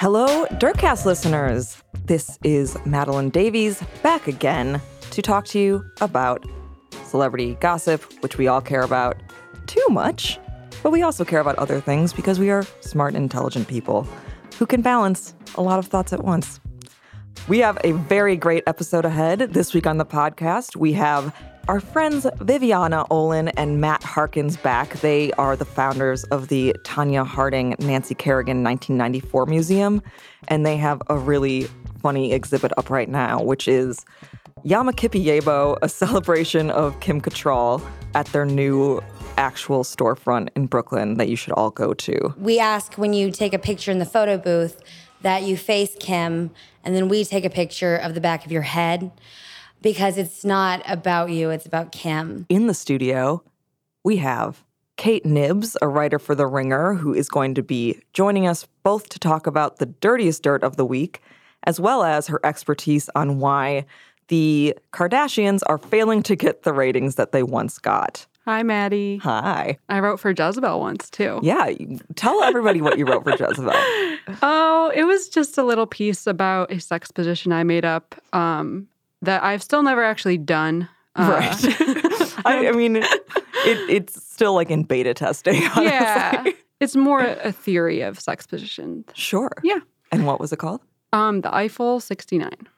[0.00, 1.76] Hello, Dirtcast listeners.
[2.06, 4.80] This is Madeline Davies back again
[5.10, 6.42] to talk to you about
[7.04, 9.18] celebrity gossip, which we all care about
[9.66, 10.38] too much,
[10.82, 14.08] but we also care about other things because we are smart, intelligent people
[14.58, 16.60] who can balance a lot of thoughts at once.
[17.46, 19.52] We have a very great episode ahead.
[19.52, 21.36] This week on the podcast, we have
[21.68, 24.94] our friends Viviana Olen and Matt Harkins back.
[25.00, 30.02] They are the founders of the Tonya Harding Nancy Kerrigan 1994 Museum,
[30.48, 31.68] and they have a really
[32.00, 34.04] funny exhibit up right now, which is
[34.62, 37.82] Yama Kippy Yabo, a celebration of Kim Cattrall
[38.14, 39.00] at their new
[39.36, 42.34] actual storefront in Brooklyn that you should all go to.
[42.36, 44.82] We ask when you take a picture in the photo booth
[45.22, 46.50] that you face Kim,
[46.84, 49.10] and then we take a picture of the back of your head
[49.82, 52.46] because it's not about you, it's about Kim.
[52.48, 53.42] In the studio,
[54.04, 54.64] we have
[54.96, 59.08] Kate Knibbs, a writer for The Ringer, who is going to be joining us both
[59.10, 61.22] to talk about the dirtiest dirt of the week,
[61.64, 63.86] as well as her expertise on why
[64.28, 68.26] the Kardashians are failing to get the ratings that they once got.
[68.46, 69.18] Hi, Maddie.
[69.18, 69.78] Hi.
[69.88, 71.40] I wrote for Jezebel once too.
[71.42, 71.72] Yeah,
[72.16, 73.72] tell everybody what you wrote for Jezebel.
[74.42, 78.86] Oh, it was just a little piece about a sex position I made up um,
[79.22, 80.88] that I've still never actually done.
[81.16, 81.64] Uh, right.
[82.44, 83.08] I, I, mean, it,
[83.64, 85.56] it's still like in beta testing.
[85.76, 85.84] Honestly.
[85.84, 86.44] Yeah.
[86.80, 89.04] It's more a theory of sex positions.
[89.14, 89.50] Sure.
[89.62, 89.80] Yeah.
[90.12, 90.80] And what was it called?
[91.12, 92.48] Um, the Eiffel 69.
[92.50, 92.68] Do you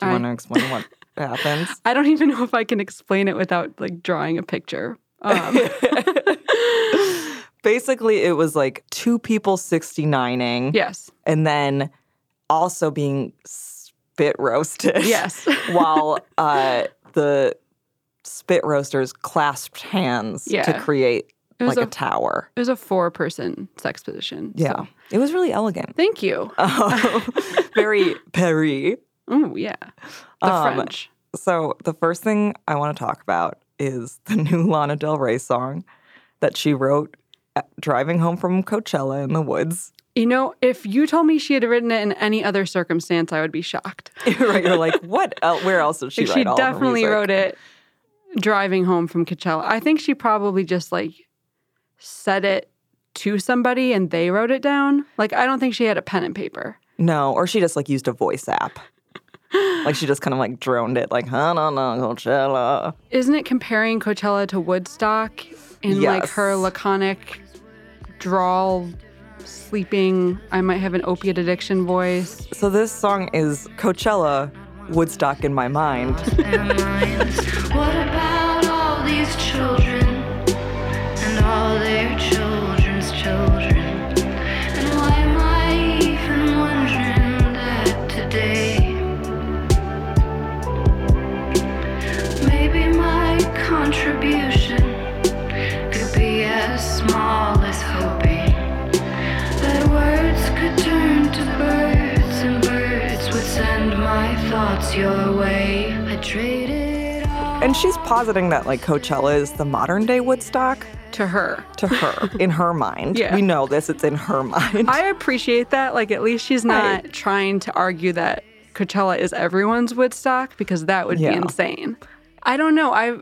[0.00, 1.68] I, want to explain what happens?
[1.84, 4.96] I don't even know if I can explain it without like drawing a picture.
[5.22, 5.58] Um.
[7.62, 10.72] Basically, it was like two people 69ing.
[10.72, 11.10] Yes.
[11.24, 11.90] And then
[12.48, 13.32] also being
[14.16, 15.04] spit roasted.
[15.04, 15.46] Yes.
[15.72, 17.54] while uh, the
[18.24, 20.62] spit roasters clasped hands yeah.
[20.62, 22.50] to create like a, a, tower.
[22.56, 24.52] It was a four person sex position.
[24.56, 24.72] Yeah.
[24.72, 24.88] So.
[25.10, 25.96] It was really elegant.
[25.96, 26.50] Thank you.
[26.56, 27.22] Um,
[27.74, 28.96] very Paris.
[29.28, 29.76] Oh, yeah.
[30.40, 31.10] The um, French.
[31.34, 35.36] So, the first thing I want to talk about is the new Lana Del Rey
[35.36, 35.84] song
[36.40, 37.16] that she wrote
[37.80, 39.92] driving home from Coachella in the woods.
[40.16, 43.42] You know, if you told me she had written it in any other circumstance, I
[43.42, 44.10] would be shocked.
[44.40, 44.64] right?
[44.64, 45.38] You're like, what?
[45.42, 47.58] El- where else did she She definitely wrote it
[48.40, 49.62] driving home from Coachella.
[49.64, 51.12] I think she probably just like
[51.98, 52.70] said it
[53.16, 55.04] to somebody and they wrote it down.
[55.18, 56.78] Like, I don't think she had a pen and paper.
[56.96, 58.78] No, or she just like used a voice app.
[59.84, 62.94] like she just kind of like droned it, like, huh, no, no, Coachella.
[63.10, 65.44] Isn't it comparing Coachella to Woodstock
[65.82, 66.20] in yes.
[66.22, 67.42] like her laconic
[68.18, 68.88] drawl
[69.46, 72.46] sleeping, I might have an opiate addiction voice.
[72.52, 74.52] So this song is Coachella,
[74.90, 76.16] Woodstock in my mind.
[107.62, 111.64] And she's positing that like Coachella is the modern day Woodstock To her.
[111.78, 113.18] to her in her mind.
[113.18, 113.34] Yeah.
[113.34, 114.88] We know this, it's in her mind.
[114.90, 115.94] I appreciate that.
[115.94, 117.12] Like, at least she's not Right.
[117.12, 118.44] trying to argue that
[118.74, 121.30] Coachella is everyone's Woodstock because that would Yeah.
[121.30, 121.96] be insane.
[122.42, 122.92] I don't know.
[122.92, 123.16] I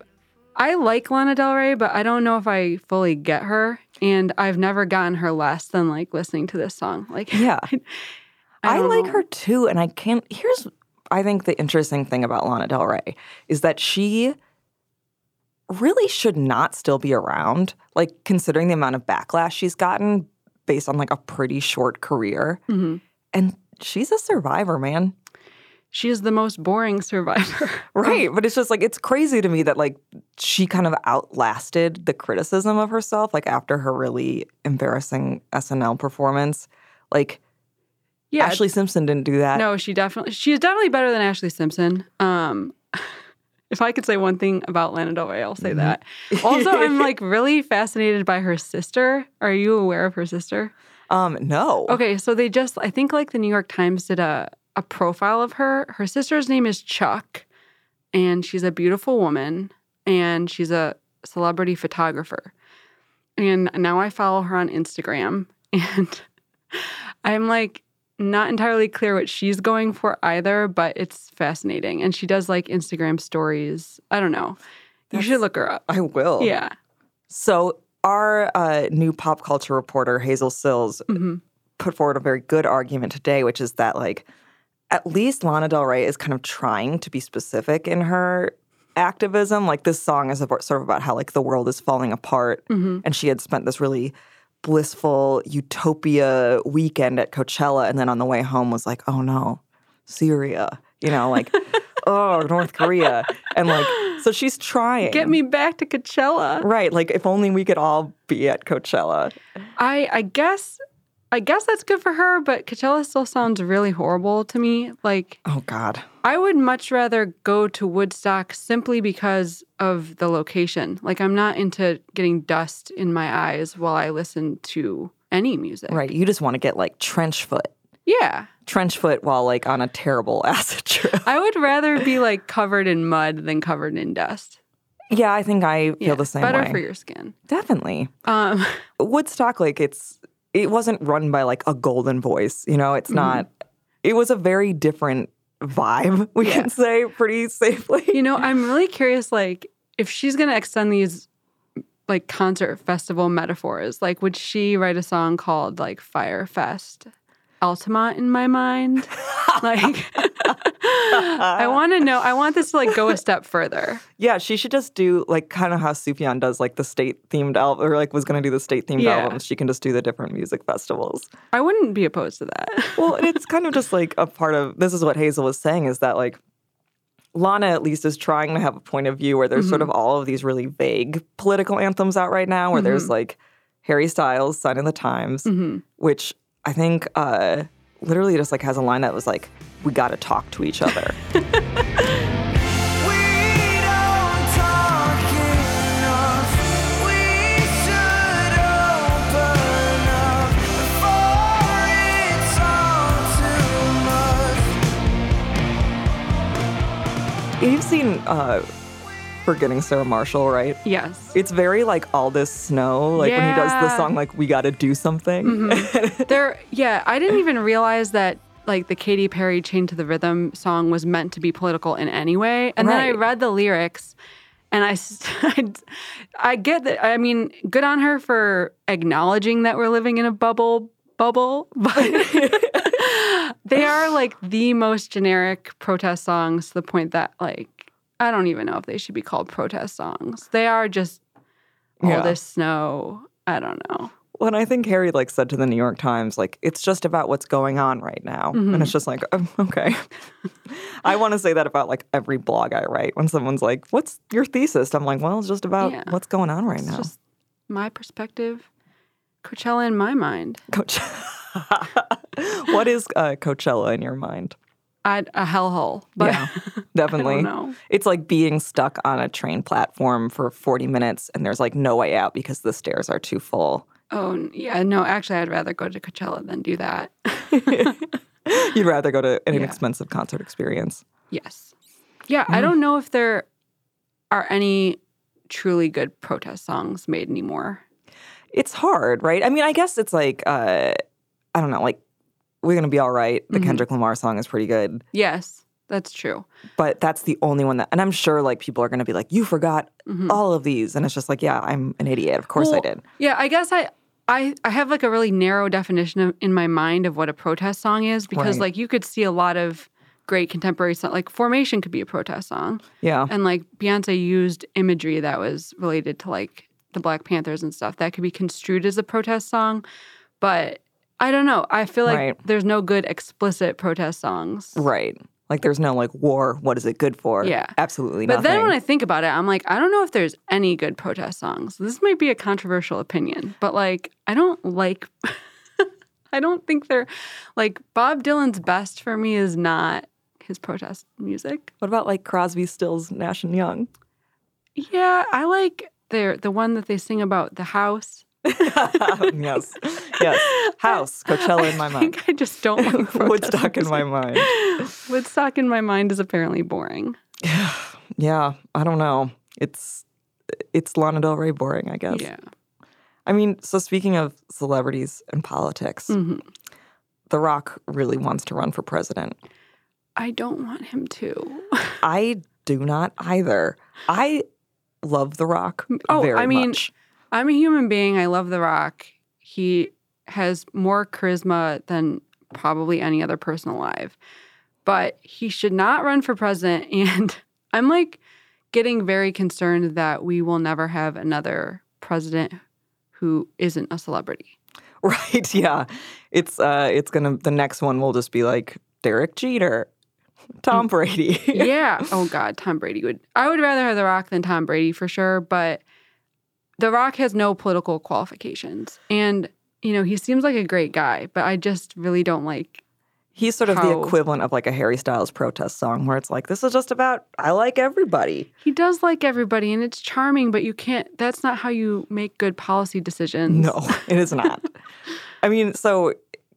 [0.57, 3.79] I like Lana Del Rey, but I don't know if I fully get her.
[4.03, 7.07] And I've never gotten her less than like listening to this song.
[7.11, 7.61] Like, Yeah.
[8.65, 9.13] I, I, don't like know.
[9.13, 10.25] her too, and I can't.
[10.31, 10.67] Here's,
[11.15, 13.15] I think the interesting thing about Lana Del Rey
[13.49, 14.35] is that she
[15.69, 17.75] really should not still be around.
[17.95, 20.29] Like considering the amount of backlash she's gotten
[20.67, 23.01] based on like a pretty short career, Mhm.
[23.33, 25.13] and she's a survivor, man.
[25.91, 27.71] She is the most boring survivor.
[27.95, 29.97] Right, but it's just like it's crazy to me that like
[30.39, 36.67] she kind of outlasted the criticism of herself like after her really embarrassing SNL performance.
[37.13, 37.41] Like
[38.35, 38.51] Yeah.
[38.51, 39.59] Ashlee Simpson didn't do that.
[39.59, 42.05] No, she definitely she's definitely better than Ashlee Simpson.
[42.21, 42.75] Um
[43.71, 46.05] if I could say one thing about Lana Del Rey, I'll say that.
[46.45, 49.27] Also, I'm like really fascinated by her sister.
[49.41, 50.73] Are you aware of her sister?
[51.11, 51.87] Um, no.
[51.89, 55.43] Okay, so they just I think like the New York Times did a a profile
[55.43, 55.87] of her.
[55.89, 57.47] Her sister's name is Chuck,
[58.13, 59.71] and she's a beautiful woman,
[60.07, 62.53] and she's a celebrity photographer.
[63.37, 66.21] And now I follow her on Instagram, and
[67.25, 67.83] I'm like
[68.19, 72.03] not entirely clear what she's going for either, but it's fascinating.
[72.03, 74.01] And she does like Instagram stories.
[74.11, 74.57] I don't know.
[75.11, 75.85] You should look her up.
[75.89, 76.43] I will.
[76.43, 76.71] Yeah.
[77.29, 81.37] So our uh, new pop culture reporter Hazel Cills hmm
[81.79, 84.25] put forward a very good argument today, which is that like
[84.93, 88.55] at least Lana Del Rey is kind of trying to be specific in her
[88.97, 89.67] activism.
[89.67, 92.65] Like this song is about, sort of about how like the world is falling apart,
[93.05, 94.15] and she had spent this really
[94.65, 99.61] blissful utopia weekend at Coachella, and then on the way home was like, oh no,
[100.07, 101.55] Syria, you know, like
[102.09, 103.25] oh North Korea,
[103.55, 103.87] and like
[104.23, 105.13] so she's trying.
[105.13, 106.65] Get me back to Coachella.
[106.65, 106.93] right.
[106.93, 109.33] Like if only we could all be at Coachella.
[109.79, 110.79] I I guess
[111.35, 114.93] I guess that's good for her, but Coachella still sounds really horrible to me.
[115.03, 116.03] Like Oh God.
[116.23, 120.99] I would much rather go to Woodstock simply because of the location.
[121.03, 125.91] Like I'm not into getting dust in my eyes while I listen to any music.
[125.91, 126.11] Right.
[126.11, 127.67] You just want to get like trench foot.
[128.07, 128.47] Yeah.
[128.67, 131.27] Trench foot while like on a terrible acid trip.
[131.27, 134.61] I would rather be like covered in mud than covered in dust.
[135.11, 136.71] yeah, I think I feel Yeah, the same Better way.
[136.71, 137.35] for your skin.
[137.49, 138.09] Definitely.
[138.25, 138.65] Um,
[139.01, 140.21] Woodstock, like it's
[140.55, 143.17] it wasn't run by like a Goldenvoice, you know, it's Mm-hmm.
[143.17, 143.51] not
[144.03, 145.29] it was a very different
[145.63, 146.55] vibe, we Yeah.
[146.55, 148.03] can say pretty safely.
[148.15, 151.29] you know, I'm really curious, like, if she's gonna extend these
[152.07, 157.07] like concert festival metaphors, like, would she write a song called like Fyre Fest?
[157.65, 159.09] Altamont in my mind.
[159.63, 160.05] like
[160.87, 162.21] I want to know.
[162.21, 164.01] I want this to like go a step further.
[164.19, 167.57] Yeah, she should just do like kind of how Sufjan does like the state themed
[167.57, 169.17] album or like was gonna do the state themed Yeah.
[169.17, 169.47] albums.
[169.47, 171.29] She can just do the different music festivals.
[171.55, 172.69] I wouldn't be opposed to that.
[172.99, 175.87] Well, it's kind of just like a part of this is what Hazel was saying
[175.87, 176.39] is that like
[177.33, 179.89] Lana at least is trying to have a point of view where there's sort of
[179.89, 179.99] mm-hmm.
[179.99, 183.13] all of these really vague political anthems out right now where there's mm-hmm.
[183.13, 183.39] like
[183.83, 185.79] Harry Styles, Sign of the Times, mm-hmm.
[185.97, 186.35] which
[186.67, 187.65] I think uh
[188.01, 189.49] literally just like has a line that was like,
[189.85, 191.15] we gotta talk to each other.
[193.07, 193.21] We
[193.81, 196.53] don't talk enough.
[197.05, 197.21] We
[197.83, 201.85] should open up before
[202.33, 203.69] it's all too
[207.61, 207.63] much.
[207.63, 208.61] You've seen uh
[209.45, 210.77] Forgetting Sarah Marshall, right?
[210.87, 211.33] yes.
[211.35, 214.71] It's very like all this snow, like when he does the song like we gotta
[214.71, 215.45] do something.
[215.45, 216.23] Mm-hmm.
[216.29, 220.55] There, yeah, I didn't even realize that like the Katy Perry "Chained to the Rhythm"
[220.55, 222.73] song was meant to be political in any way.
[222.77, 224.15] And then I read the lyrics,
[224.73, 224.97] and I,
[226.39, 227.05] I get that.
[227.05, 231.95] I mean, good on her for acknowledging that we're living in a bubble, bubble, but
[233.65, 237.69] they are like the most generic protest songs to the point that like
[238.21, 240.49] I don't even know if they should be called protest songs.
[240.53, 241.21] They are just
[242.03, 242.21] all Yeah.
[242.23, 243.23] this snow.
[243.47, 244.11] I don't know.
[244.39, 247.29] When I think Harry like said to the New York Times, like it's just about
[247.29, 249.95] what's going on right now, and it's just like um, okay.
[251.05, 253.17] I want to say that about like every blog I write.
[253.17, 256.03] When someone's like, "What's your thesis?" I'm like, "Well, it's just about Yeah.
[256.11, 257.21] what's going on right It's now." just
[257.69, 258.71] my perspective.
[259.45, 260.59] Coachella in my mind.
[260.73, 260.99] Coach,
[262.67, 264.57] what is uh, Coachella in your mind?
[265.05, 266.05] I, a hellhole.
[266.17, 266.49] But yeah,
[266.97, 267.43] definitely.
[267.43, 267.75] know.
[267.91, 271.97] It's like being stuck on a train platform for 40 minutes, and there's like no
[271.97, 273.87] way out because the stairs are too full.
[274.11, 275.05] oh yeah, no.
[275.05, 277.11] Actually, I'd rather go to Coachella than do that.
[278.75, 279.61] You'd rather go to an Yeah.
[279.61, 281.05] inexpensive concert experience.
[281.31, 281.75] yes.
[282.27, 283.45] Yeah, I don't know if there
[284.33, 284.97] are any
[285.51, 287.83] truly good protest songs made anymore.
[288.51, 289.45] it's hard, right?
[289.45, 290.95] I mean, I guess it's like uh
[291.55, 292.01] I don't know, like
[292.65, 293.45] we're gonna be all right.
[293.51, 293.65] The Mhm.
[293.65, 296.45] Kendrick Lamar song is pretty good, Yes, that's true.
[296.77, 299.31] but that's the only one that, and I'm sure like people are gonna be like,
[299.31, 300.31] you forgot Mhm.
[300.31, 302.39] all of these, and it's just like, yeah, I'm an idiot.
[302.39, 303.01] Of course I did.
[303.19, 303.89] Yeah, I guess I.
[304.27, 307.35] I, I have like a really narrow definition of, in my mind of what a
[307.35, 308.69] protest song is because Right.
[308.69, 309.91] like you could see a lot of
[310.27, 314.65] great contemporary songs like Formation could be a protest song Yeah, and like Beyonce used
[314.77, 318.87] imagery that was related to like the Black Panthers and stuff that could be construed
[318.87, 319.85] as a protest song.
[320.41, 320.79] But
[321.21, 321.65] I don't know.
[321.71, 322.37] I feel like Right.
[322.47, 324.73] there's no good explicit protest songs.
[324.77, 325.17] right.
[325.51, 326.55] Like there's no like war.
[326.63, 327.45] What is it good for?
[327.45, 327.67] Yeah.
[327.77, 328.51] absolutely But nothing.
[328.51, 330.97] then when I think about it, I'm like, I don't know if there's any good
[330.97, 331.77] protest songs.
[331.77, 335.07] This might be a controversial opinion, but like, I don't like,
[336.33, 337.07] I don't think they're
[337.57, 340.07] like Bob Dylan's best for me is not
[340.43, 341.73] his protest music.
[341.79, 343.87] what about like Crosby, Stills, Nash and Young?
[344.75, 348.24] Yeah, I like their the one that they sing about the house.
[349.35, 349.73] yes,
[350.21, 350.41] yes.
[350.79, 352.15] House Coachella in my I mind.
[352.17, 354.39] think I just don't like Woodstock in my mind.
[355.09, 357.17] Woodstock in my mind is apparently boring.
[357.43, 357.73] Yeah,
[358.17, 358.53] yeah.
[358.75, 359.31] I don't know.
[359.61, 360.05] It's
[360.73, 362.21] it's Lana Del Rey boring, I guess.
[362.21, 362.37] Yeah.
[363.27, 366.41] I mean, so speaking of celebrities and politics, Mhm.
[367.31, 369.37] The Rock really wants to run for president.
[370.17, 371.63] I don't want him to.
[372.03, 373.77] I do not either.
[374.09, 374.45] I
[375.03, 376.93] love The Rock Oh, I mean, much.
[377.35, 378.17] I'm a human being.
[378.17, 379.07] I love The Rock.
[379.41, 379.91] He
[380.29, 382.21] has more charisma than
[382.55, 384.17] probably any other person alive.
[384.85, 386.87] But he should not run for president.
[386.93, 387.37] And
[387.73, 388.21] I'm like
[388.71, 392.55] getting very concerned that we will never have another president
[393.11, 394.59] who isn't a celebrity.
[395.03, 395.55] Right.
[395.55, 395.85] Yeah.
[396.31, 399.87] It's uh it's gonna the next one will just be like Derek Jeter,
[400.63, 401.39] Tom Brady.
[401.47, 401.99] yeah.
[402.11, 403.21] Oh God, Tom Brady would.
[403.37, 405.43] I would rather have The Rock than Tom Brady for sure.
[405.43, 405.83] But
[406.79, 409.49] The Rock has no political qualifications, and
[409.83, 411.29] you know he seems like a great guy.
[411.33, 412.83] But I just really don't like.
[413.37, 416.47] He's sort of the equivalent of like a Harry Styles protest song where it's like,
[416.47, 418.53] this is just about I like everybody.
[418.63, 420.51] He does like everybody, and it's charming.
[420.51, 421.09] But you can't.
[421.19, 423.65] That's not how you make good policy decisions.
[423.67, 424.65] No, it is not.
[425.43, 426.15] I mean, so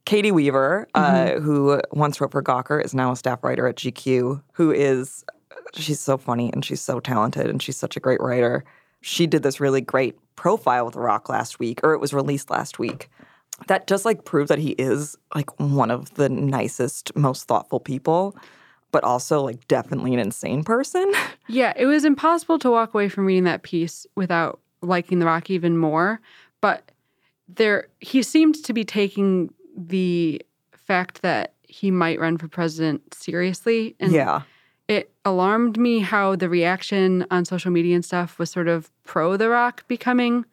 [0.08, 4.42] Caity Weaver, uh, who once wrote for Gawker, is now a staff writer at GQ,
[4.54, 5.26] who is,
[5.74, 8.64] she's so funny and she's so talented and she's such a great writer.
[9.02, 12.50] She did this really great profile with The Rock last week, or it was released
[12.50, 13.10] last week.
[13.68, 18.38] That just like proves that he is like one of the nicest, most thoughtful people,
[18.92, 21.12] but also like definitely an insane person.
[21.50, 25.50] Yeah, it was impossible to walk away from reading that piece without liking The Rock
[25.50, 26.20] even more.
[26.60, 26.92] But
[27.48, 30.42] there, he seemed to be taking the
[30.76, 33.96] fact that he might run for president seriously.
[34.02, 34.42] And yeah.
[34.88, 39.36] It alarmed me how the reaction on social media and stuff was sort of pro
[39.38, 40.46] The Rock becoming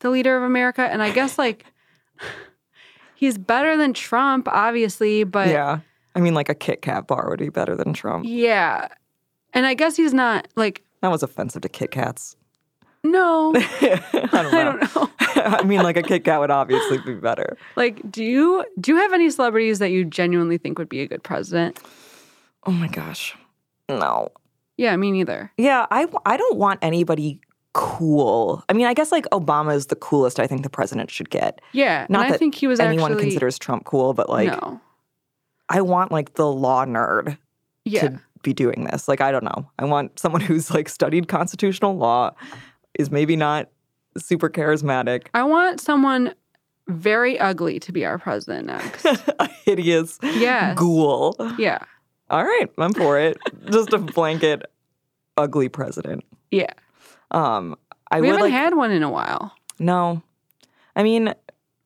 [0.00, 0.82] the leader of America.
[0.82, 1.64] And I guess like
[3.14, 5.80] he's better than Trump, obviously, but yeah.
[6.14, 8.26] I mean, like a Kit Kat bar would be better than Trump.
[8.28, 8.88] yeah.
[9.54, 12.36] And I guess he's not like, That was offensive to Kit Kats.
[13.04, 14.58] no, I don't know.
[14.58, 15.10] I don't know.
[15.20, 17.56] I mean, like a Kit Kat would obviously be better.
[17.76, 21.06] Like, do you do you have any celebrities that you genuinely think would be a
[21.06, 21.78] good president?
[22.64, 23.34] Oh my gosh.
[23.88, 24.28] No.
[24.76, 25.52] Yeah, me neither.
[25.58, 27.40] Yeah, I, I don't want anybody
[27.74, 28.64] cool.
[28.68, 31.60] I mean, I guess like Obama is the coolest I think the president should get.
[31.72, 34.80] Yeah, Not and I think he was Anyone actually considers Trump cool, but like no.
[35.68, 37.38] I want like the law nerd
[37.84, 39.08] Yeah, to be doing this.
[39.08, 39.70] Like, I don't know.
[39.78, 42.34] I want someone who's like studied constitutional law,
[42.98, 43.68] is maybe not
[44.18, 46.34] super charismatic, I want someone
[46.88, 49.04] very ugly to be our president next.
[49.38, 50.76] a hideous Yes.
[50.78, 51.34] ghoul.
[51.58, 51.84] yeah,
[52.32, 53.36] All right, I'm for it.
[53.70, 54.62] Just a blanket
[55.36, 56.24] ugly president.
[56.50, 56.72] yeah.
[57.30, 57.76] Um,
[58.10, 59.52] I we would haven't like had one in a while.
[59.78, 60.22] no.
[60.94, 61.32] I mean,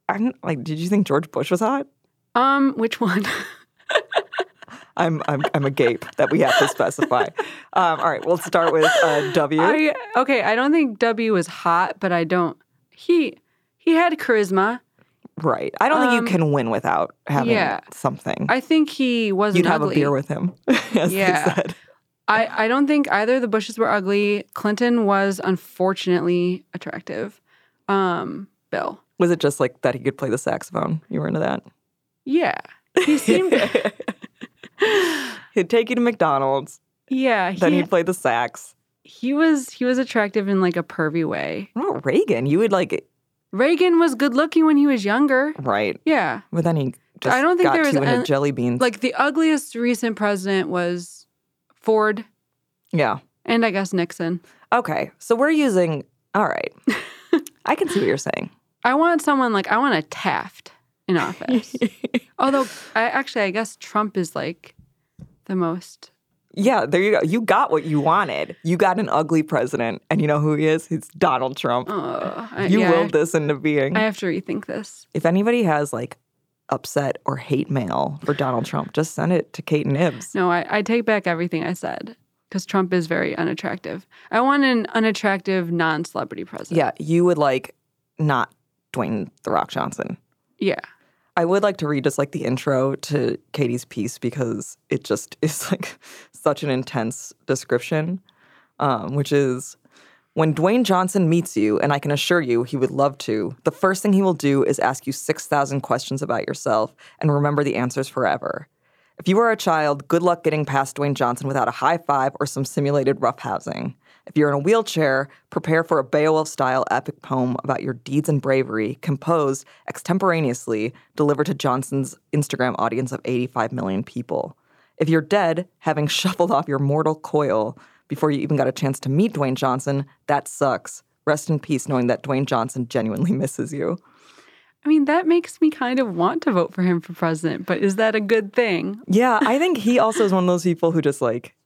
[0.08, 1.86] I'm like, did you think George Bush was hot?
[2.34, 3.24] Um, which one?
[4.96, 7.26] I'm I'm I'm a gape that we have to specify.
[7.74, 9.60] Um, all right, we'll start with uh, W.
[9.60, 10.42] I okay.
[10.42, 12.56] I don't think W was hot, but I don't.
[12.90, 13.36] He
[13.76, 14.80] he had charisma.
[15.42, 15.74] Right.
[15.80, 17.80] I don't think Um, you can win without having yeah.
[17.92, 18.46] something.
[18.48, 19.94] I think he wasn't You'd have ugly.
[19.94, 20.52] a beer with him,
[20.94, 21.62] as Yeah.
[22.28, 24.44] I, I don't think either the Bushes were ugly.
[24.54, 27.40] Clinton was unfortunately attractive.
[27.88, 29.00] Um, Bill.
[29.18, 31.00] Was it just like that he could play the saxophone?
[31.08, 31.62] You were into that?
[32.24, 32.58] Yeah.
[33.04, 33.52] He seemed
[35.54, 37.52] He'd take you to McDonald's, Yeah.
[37.52, 38.74] then He, he'd play the sax.
[39.04, 41.70] he was he was attractive in like a pervy way.
[41.76, 42.46] About Reagan?
[42.46, 43.08] You would like
[43.52, 45.52] Reagan was good looking when he was younger.
[45.60, 46.42] right, Yeah.
[46.52, 48.80] but then he just I don't think there was an- jelly beans.
[48.80, 51.26] Like the ugliest recent president was
[51.74, 52.24] Ford
[52.92, 53.18] yeah.
[53.44, 54.40] and I guess Nixon.
[54.72, 56.04] Okay, so we're using.
[56.34, 56.72] All right,
[57.64, 58.50] I can see what you're saying.
[58.84, 60.72] I want someone like I want a Taft
[61.08, 61.74] in office.
[62.38, 64.74] Although I actually I guess Trump is like
[65.46, 66.10] the most
[66.56, 67.20] Yeah, there you go.
[67.22, 68.56] You got what you wanted.
[68.64, 70.86] You got an ugly president, and you know who he is?
[70.86, 71.88] He's Donald Trump.
[71.90, 73.96] uh, I- you yeah, willed this into being.
[73.96, 75.06] I have to rethink this.
[75.14, 76.16] if anybody has like
[76.70, 80.34] upset or hate mail for Donald Trump, just send it to Kate Knibbs.
[80.34, 82.16] No, I, I take back everything I said
[82.48, 84.06] because Trump is very unattractive.
[84.30, 86.78] I want an unattractive non celebrity president.
[86.78, 87.74] Yeah, you would like
[88.18, 88.52] not
[88.94, 90.16] Dwayne the Rock Johnson.
[90.58, 90.80] Yeah.
[91.36, 95.36] I would like to read just like the intro to Caity's piece because it just
[95.42, 95.98] is like
[96.32, 98.20] such an intense description,
[98.78, 99.76] um, which is
[100.32, 103.70] when Dwayne Johnson meets you, and I can assure you he would love to, the
[103.70, 107.76] first thing he will do is ask you 6,000 questions about yourself and remember the
[107.76, 108.68] answers forever.
[109.18, 112.32] If you are a child, good luck getting past Dwayne Johnson without a high five
[112.38, 113.94] or some simulated roughhousing.
[114.26, 118.28] If you're in a wheelchair, prepare for a Beowulf style epic poem about your deeds
[118.28, 124.54] and bravery, composed extemporaneously, delivered to Johnson's Instagram audience of 85 million people.
[124.98, 129.00] If you're dead, having shuffled off your mortal coil before you even got a chance
[129.00, 131.02] to meet Dwayne Johnson, that sucks.
[131.24, 133.96] Rest in peace knowing that Dwayne Johnson genuinely misses you.
[134.86, 137.78] I mean, that makes me kind of want to vote for him for president, but
[137.78, 139.00] is that a good thing?
[139.08, 141.56] Yeah, I think he also is one of those people who just like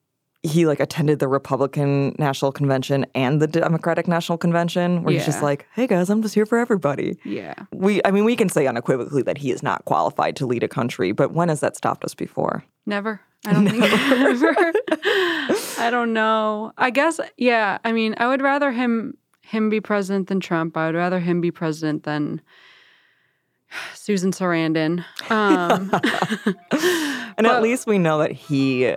[0.43, 5.43] he like attended the Republican National Convention and the Democratic National Convention, where he's just
[5.43, 7.53] like, "Hey guys, I'm just here for everybody." Yeah.
[7.73, 10.69] We, I mean, we can say unequivocally that he is not qualified to lead a
[10.69, 12.65] country, but when has that stopped us before?
[12.87, 13.21] Never.
[13.45, 14.73] I don't think ever.
[15.79, 16.73] I don't know.
[16.79, 17.77] I guess yeah.
[17.85, 20.75] I mean, I would rather him him be president than Trump.
[20.75, 22.41] I would rather him be president than
[23.95, 25.05] Susan Sarandon.
[25.31, 25.91] Um,
[27.39, 28.95] And at least we know that he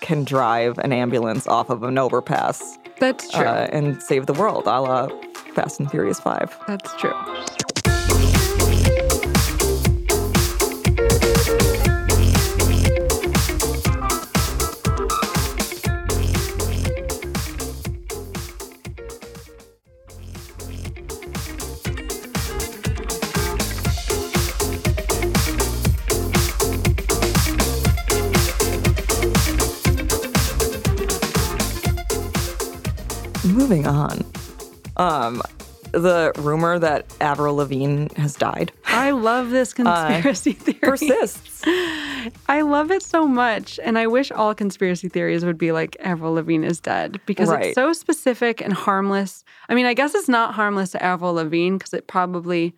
[0.00, 3.44] can drive an ambulance off of an overpass that's true.
[3.44, 5.08] uh, and save the world, a la
[5.54, 6.56] Fast and Furious Five.
[6.68, 7.12] that's true.
[33.72, 34.22] Moving on.
[34.98, 35.40] Um,
[35.92, 40.78] the rumor that Avril Lavigne has died I love this conspiracy theory.
[40.80, 41.62] persists.
[42.48, 43.80] I love it so much.
[43.82, 47.66] And I wish all conspiracy theories would be like Avril Lavigne is dead because Right.
[47.68, 49.42] it's so specific and harmless.
[49.70, 52.74] I mean, I guess it's not harmless to Avril Lavigne because it probably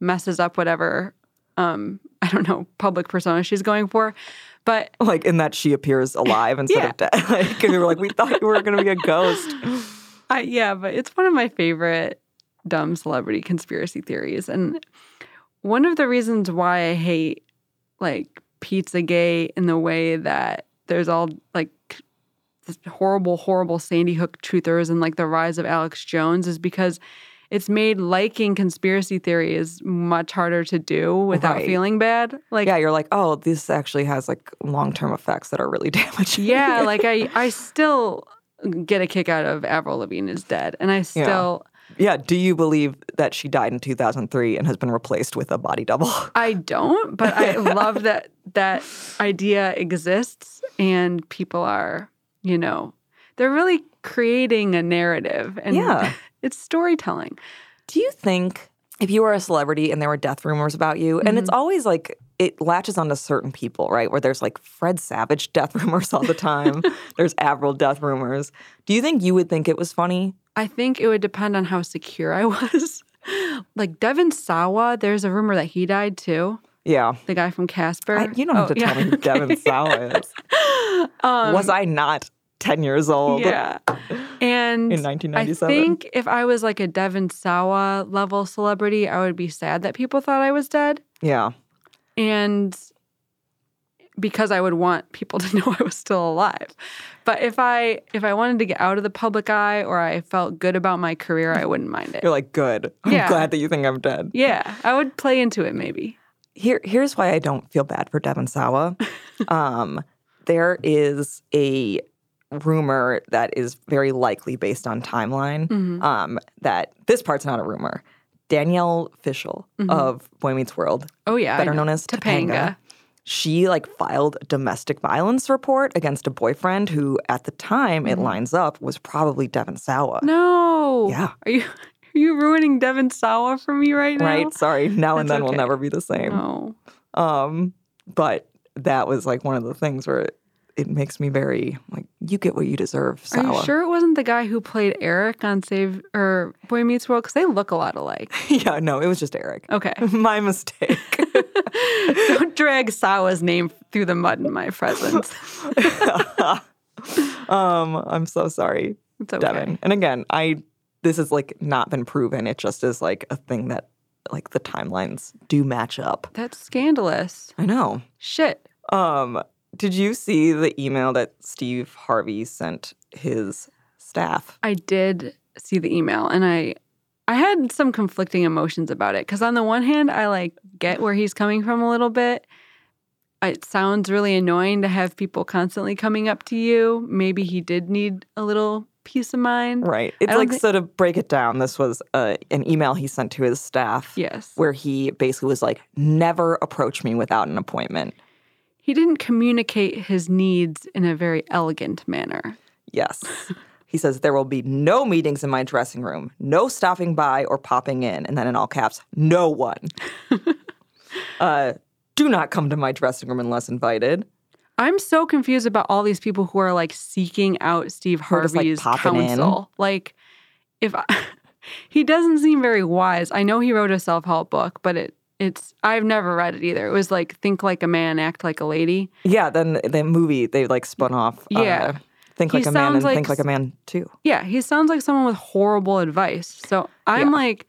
[0.00, 1.14] messes up whatever,
[1.56, 4.12] um, I don't know, public persona she's going for.
[4.64, 7.10] But like in that she appears alive instead of dead.
[7.30, 9.54] Like, we were like, we thought you were going to be a ghost.
[10.32, 12.20] I, yeah, but it's one of my favorite
[12.66, 14.48] dumb celebrity conspiracy theories.
[14.48, 14.84] And
[15.62, 17.44] one of the reasons why I hate
[18.00, 21.70] like Pizza Pizzagate in the way that there's all like
[22.66, 27.00] this horrible, horrible Sandy Hook truthers and like the rise of Alex Jones is because
[27.50, 31.66] it's made liking conspiracy theories much harder to do without Right.
[31.66, 32.38] feeling bad.
[32.52, 35.90] Like yeah, you're like, oh, this actually has like long term effects that are really
[36.00, 36.44] damaging.
[36.44, 38.26] yeah, like I I still
[38.84, 40.76] get a kick out of Avril Lavigne is dead.
[40.80, 41.66] And I still
[41.98, 42.16] yeah.
[42.16, 45.84] Do you believe that she died in 2003 and has been replaced with a body
[45.84, 46.10] double?
[46.34, 48.82] I don't, but I love that that
[49.20, 52.10] idea exists and people are,
[52.42, 52.94] you know,
[53.36, 56.12] they're really creating a narrative and Yeah.
[56.42, 57.38] it's storytelling.
[57.86, 61.20] Do you think if you were a celebrity and there were death rumors about you,
[61.20, 61.58] and it's mm-hmm.
[61.58, 64.10] always like it latches onto certain people, right?
[64.10, 66.82] Where there's like Fred Savage death rumors all the time,
[67.16, 68.52] there's Avril death rumors.
[68.86, 70.34] Do you think you would think it was funny?
[70.56, 73.02] I think it would depend on how secure I was.
[73.76, 76.58] like Devon Sawa, there's a rumor that he died too.
[76.84, 77.14] Yeah.
[77.26, 78.18] The guy from Casper.
[78.18, 79.56] I, you don't have Oh, to yeah, tell me who Devon.
[79.56, 80.32] Sawa is.
[81.22, 82.28] Um, was I not
[82.62, 83.40] 10 years old?
[83.42, 83.78] Yeah.
[84.40, 85.68] And In 1997.
[85.68, 89.82] I think if I was like a Devon Sawa level celebrity, I would be sad
[89.82, 91.00] that people thought I was dead.
[91.20, 91.50] Yeah.
[92.16, 92.76] and
[94.20, 96.68] because I would want people to know I was still alive.
[97.24, 100.20] But if I if I wanted to get out of the public eye or I
[100.20, 102.22] felt good about my career, I wouldn't mind it.
[102.22, 102.92] You're like, good.
[103.04, 103.28] I'm Yeah.
[103.28, 104.30] glad that you think I'm dead.
[104.34, 106.18] Yeah, I would play into it maybe.
[106.54, 108.96] Here, here's why I don't feel bad for Devon Sawa.
[109.48, 110.02] um,
[110.44, 112.00] there is a
[112.64, 115.68] rumor that is very likely based on timeline.
[115.68, 116.02] Mm-hmm.
[116.02, 118.02] Um, that this part's not a rumor.
[118.48, 121.84] Danielle Fishel of Boy Meets World, Oh yeah, better know.
[121.84, 122.76] known as Topanga,
[123.24, 128.18] she like filed a domestic violence report against a boyfriend who, at the time it
[128.18, 130.18] lines up, was probably Devon Sawa.
[130.18, 130.26] Mm-hmm.
[130.26, 131.08] No.
[131.08, 131.30] Yeah.
[131.46, 134.26] Are you are you ruining Devon Sawa for me right now?
[134.26, 134.52] Right?
[134.52, 134.88] Sorry.
[134.88, 136.32] Now and then will never be the same.
[136.34, 136.74] Oh.
[137.14, 137.72] Um,
[138.06, 140.38] but that was like one of the things where it,
[140.76, 143.22] it makes me very like you get what you deserve.
[143.24, 143.58] Are Sawa.
[143.58, 147.22] you sure it wasn't the guy who played Eric on Save or Boy Meets World?
[147.24, 148.32] Because they look a lot alike.
[148.48, 149.66] yeah, no, it was just Eric.
[149.70, 149.92] Okay.
[150.12, 150.98] My mistake.
[152.28, 155.32] Don't drag Sawa's name through the mud in my presence.
[157.48, 159.40] um, I'm so sorry, It's okay.
[159.46, 159.78] Devon.
[159.82, 160.62] And again, I
[161.02, 162.46] this has like not been proven.
[162.46, 163.88] It just is like a thing that
[164.30, 166.28] like the timelines do match up.
[166.34, 167.52] That's scandalous.
[167.58, 168.02] I know.
[168.18, 168.66] Shit.
[168.90, 169.42] Um,
[169.76, 174.58] did you see the email that Steve Harvey sent his staff?
[174.62, 176.74] I did see the email and I
[177.28, 181.00] I had some conflicting emotions about it cuz on the one hand I like get
[181.00, 182.46] where he's coming from a little bit.
[183.42, 187.06] It sounds really annoying to have people constantly coming up to you.
[187.10, 189.84] Maybe he did need a little peace of mind.
[189.84, 190.14] Right.
[190.20, 191.58] It's like thi- so to break it down.
[191.58, 194.12] This was uh, an email he sent to his staff.
[194.16, 194.52] Yes.
[194.54, 198.14] where he basically was like, never approach me without an appointment.
[198.82, 202.58] He didn't communicate his needs in a very elegant manner.
[202.90, 203.22] Yes.
[203.86, 207.58] he says, there will be no meetings in my dressing room, no stopping by or
[207.58, 208.26] popping in.
[208.26, 209.86] And then in all caps, no one.
[211.40, 211.74] uh,
[212.16, 214.26] do not come to my dressing room unless invited.
[214.78, 218.56] I'm so confused about all these people who are like seeking out Steve are just,
[218.56, 219.28] like, Harvey's popping in.
[219.28, 219.70] counsel.
[219.78, 220.16] Like,
[220.80, 221.04] if I,
[221.88, 223.30] he doesn't seem very wise.
[223.30, 226.62] I know he wrote a self help book, but it it's I've never read it
[226.64, 226.86] either.
[226.86, 229.10] It was like think like a man, act like a lady.
[229.24, 231.46] Yeah, then the movie they like spun off.
[231.50, 231.92] Yeah.
[231.94, 231.98] uh,
[232.36, 234.08] think He like a man and like think like a man too.
[234.24, 236.60] Yeah, he sounds like someone with horrible advice.
[236.66, 237.34] So I'm Yeah.
[237.34, 237.66] like,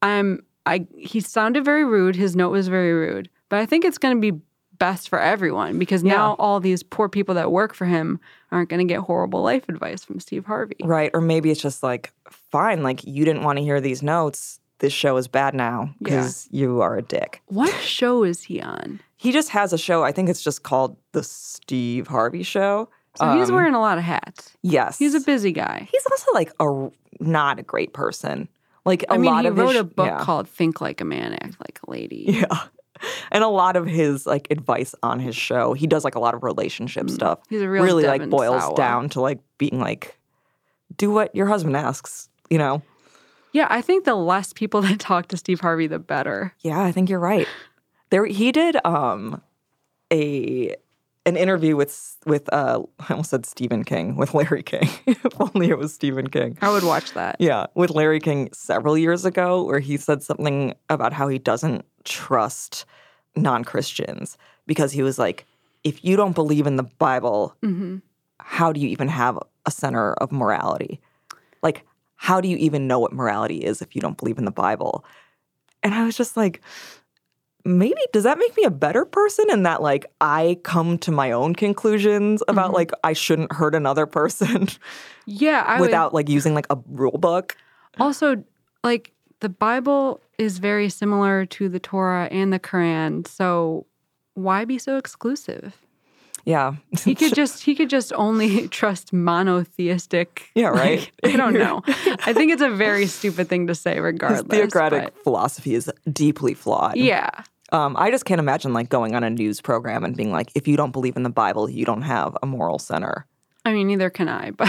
[0.00, 0.86] I'm I.
[0.96, 2.16] He sounded very rude.
[2.16, 4.38] His note was very rude, but I think it's going to be
[4.78, 6.36] best for everyone because now Yeah.
[6.44, 8.18] all these poor people that work for him
[8.50, 10.74] aren't going to get horrible life advice from Steve Harvey.
[10.82, 11.10] Right.
[11.14, 14.58] Or maybe it's just like, fine, like you didn't want to hear these notes.
[14.82, 17.40] This show is bad now because you are a dick.
[17.46, 18.98] What show is he on?
[19.16, 20.02] He just has a show.
[20.02, 22.88] I think it's just called The Steve Harvey Show.
[23.14, 24.56] So he's Um, wearing a lot of hats.
[24.62, 24.98] Yes.
[24.98, 25.88] He's a busy guy.
[25.92, 26.90] He's also like a
[27.20, 28.48] not a great person.
[28.84, 30.18] Like a I mean, lot he of wrote his, a book yeah.
[30.24, 32.46] called "Think Like a Man, Act Like a Lady." Yeah.
[33.32, 36.34] And a lot of his like advice on his show, he does like a lot
[36.34, 37.40] of relationship stuff.
[37.40, 37.44] Mm.
[37.50, 40.16] He's a real really Devin like boils down to like being like,
[40.96, 42.80] do what your husband asks, you know?
[43.52, 46.54] Yeah, I think the less people that talk to Steve Harvey, the better.
[46.60, 47.48] Yeah, I think you're right.
[48.10, 49.40] There he did um
[50.12, 50.76] a
[51.24, 54.88] an interview with with uh I almost said Stephen King with Larry King.
[55.06, 56.58] if only it was Stephen King.
[56.60, 57.36] I would watch that.
[57.38, 61.84] Yeah, with Larry King several years ago, where he said something about how he doesn't
[62.04, 62.84] trust
[63.36, 64.36] non Christians
[64.66, 65.46] because he was like,
[65.84, 67.98] if you don't believe in the Bible, hmm
[68.44, 71.00] how do you even have a center of morality?
[71.62, 71.86] Like,
[72.22, 75.04] how do you even know what morality is if you don't believe in the Bible?
[75.82, 76.60] And I was just like,
[77.64, 81.32] maybe does that make me a better person in that like I come to my
[81.32, 82.74] own conclusions about Mhm.
[82.74, 84.68] like I shouldn't hurt another person
[85.26, 87.56] Yeah, I would- without like using like a rule book?
[87.98, 88.44] Also,
[88.84, 93.86] like the Bible is very similar to the Torah and the Quran, so
[94.34, 95.76] why be so exclusive?
[96.44, 96.74] Yeah.
[97.04, 100.50] He could just he could just only trust monotheistic.
[100.54, 101.10] Yeah, right.
[101.22, 101.82] like, I don't know.
[101.86, 104.42] I think it's a very stupid thing to say, His regardless.
[104.48, 106.96] theocratic but- philosophy is deeply flawed.
[106.96, 107.30] yeah,
[107.70, 110.66] Um, I just can't imagine like going on a news program and being like, if
[110.66, 113.26] you don't believe in the Bible, you don't have a moral center.
[113.64, 114.68] I mean, neither can I, but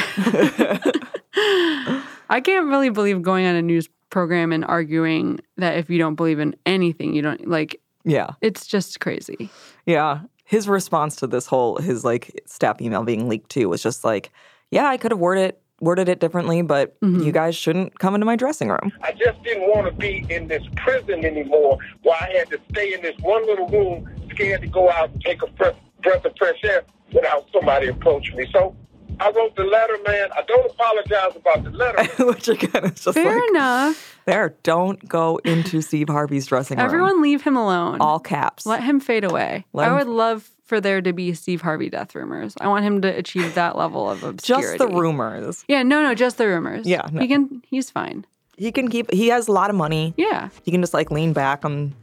[2.30, 6.16] I can't really believe going on a news program and arguing that if you don't
[6.16, 7.80] believe in anything, you don't like.
[8.06, 8.32] Yeah.
[8.42, 9.50] It's just crazy.
[9.86, 10.22] Yeah.
[10.54, 14.32] His response to this whole his like staff email being leaked too was just like,
[14.70, 17.26] yeah, I could have worded it worded it differently, but Mhm.
[17.26, 18.92] you guys shouldn't come into my dressing room.
[19.02, 22.94] I just didn't want to be in this prison anymore where I had to stay
[22.94, 26.34] in this one little room, scared to go out and take a breath, breath of
[26.38, 28.46] fresh air without somebody approaching me.
[28.54, 28.76] So
[29.20, 30.30] I wrote the letter, man.
[30.38, 32.04] I don't apologize about the letter.
[32.32, 34.12] Which again is just Fair like enough.
[34.26, 36.86] There, don't go into Steve Harvey's dressing room.
[36.86, 38.00] Everyone leave him alone.
[38.02, 38.66] all caps.
[38.66, 39.66] Let him fade away.
[39.74, 42.56] Let I would love for there to be Steve Harvey death rumors.
[42.60, 44.78] I want him to achieve that level of obscurity.
[44.78, 45.66] just the rumors.
[45.68, 46.88] Yeah, no, no, just the rumors.
[46.88, 47.22] Yeah, no.
[47.22, 47.64] he can.
[47.68, 48.26] He's fine.
[48.58, 50.14] He can keep he has a lot of money.
[50.16, 51.94] Yeah, He can just like lean back on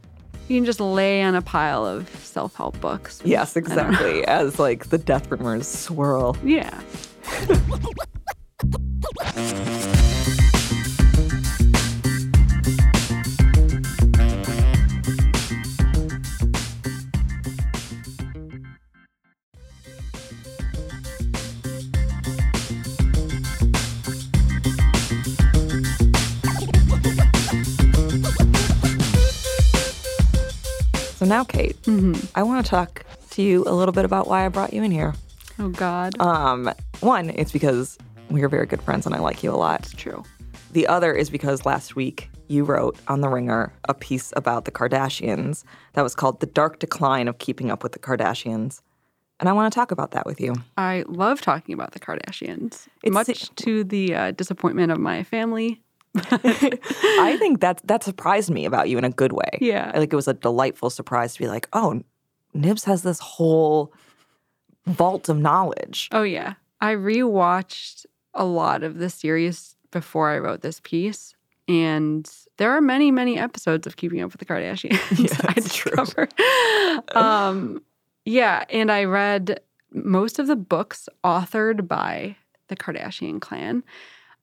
[0.47, 3.21] he can just lay on a pile of self-help books.
[3.23, 3.83] Yes, I don't know.
[3.87, 4.25] exactly.
[4.27, 6.35] As like the death rumors swirl.
[6.43, 6.77] Yeah.
[31.31, 34.49] now, Kate, hmm I want to talk to you a little bit about why I
[34.49, 35.13] brought you in here.
[35.59, 37.97] Oh God, Um, one, it's because
[38.29, 39.79] we are very good friends and I like you a lot.
[39.81, 40.23] it's true.
[40.73, 44.71] The other is because last week you wrote on The Ringer a piece about the
[44.71, 45.63] Kardashians
[45.93, 48.81] that was called The Dark Decline of Keeping Up with the Kardashians.
[49.39, 50.53] And I want to talk about that with you.
[50.77, 55.81] I love talking about the Kardashians, It's- much to the uh, disappointment of my family.
[56.15, 59.57] I think that that surprised me about you in a good way.
[59.61, 59.91] Yeah.
[59.93, 62.01] I think it was a delightful surprise to be like, oh,
[62.53, 63.93] Knibbs has this whole
[64.85, 66.09] vault of knowledge.
[66.11, 71.35] Oh yeah, I rewatched a lot of the series before I wrote this piece,
[71.67, 74.99] and there are many, many episodes of Keeping Up with the Kardashians.
[75.17, 76.27] Yeah, I that's true.
[77.15, 77.81] um,
[78.25, 79.61] yeah, and I read
[79.93, 82.35] most of the books authored by
[82.67, 83.83] the Kardashian clan.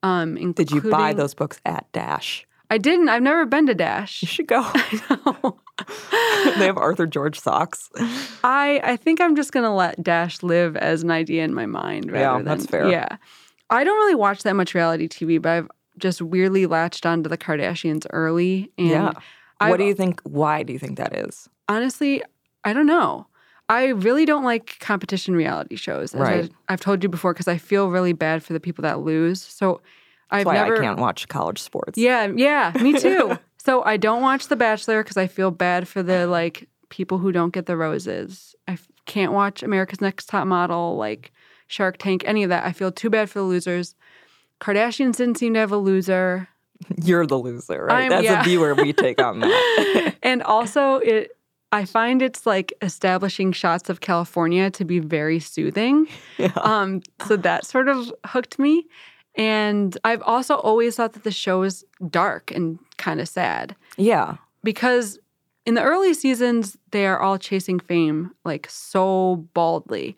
[0.03, 2.45] Um, Did you buy those books at Dash?
[2.71, 3.09] I didn't.
[3.09, 4.21] I've never been to Dash.
[4.21, 4.61] You should go.
[6.57, 7.89] They have Arthur George socks.
[8.43, 12.11] I I think I'm just gonna let Dash live as an idea in my mind.
[12.11, 12.89] Rather Yeah, than, that's fair.
[12.89, 13.17] Yeah,
[13.69, 17.37] I don't really watch that much reality TV, but I've just weirdly latched onto the
[17.37, 18.71] Kardashians early.
[18.77, 19.13] And Yeah.
[19.61, 20.21] I've- what do you think?
[20.23, 21.49] Why do you think that is?
[21.69, 22.23] honestly,
[22.63, 23.27] I don't know.
[23.69, 26.13] I really don't like competition reality shows.
[26.15, 26.51] As Right.
[26.67, 29.41] I, have told you before because I feel really bad for the people that lose.
[29.41, 29.81] So
[30.31, 30.77] I've That's why never.
[30.77, 31.97] I can't watch college sports.
[31.97, 33.37] Yeah, yeah, me too.
[33.63, 37.31] so I don't watch The Bachelor because I feel bad for the like people who
[37.31, 38.55] don't get the roses.
[38.67, 41.31] I f- can't watch America's Next Top Model, like
[41.67, 42.63] Shark Tank, any of that.
[42.65, 43.93] I feel too bad for the losers.
[44.59, 46.47] Kardashians didn't seem to have a loser.
[47.03, 48.03] You're the loser, right?
[48.03, 48.41] I'm- As yeah.
[48.41, 50.15] a viewer, we take on that.
[50.23, 51.31] and also it
[51.71, 56.07] I find it's like establishing shots of California to be very soothing.
[56.63, 58.87] Um, so that sort of hooked me.
[59.35, 64.37] And I've also always thought that the show is dark and kind of sad yeah.
[64.63, 65.19] because
[65.65, 70.17] in the early seasons, they are all chasing fame like so baldly.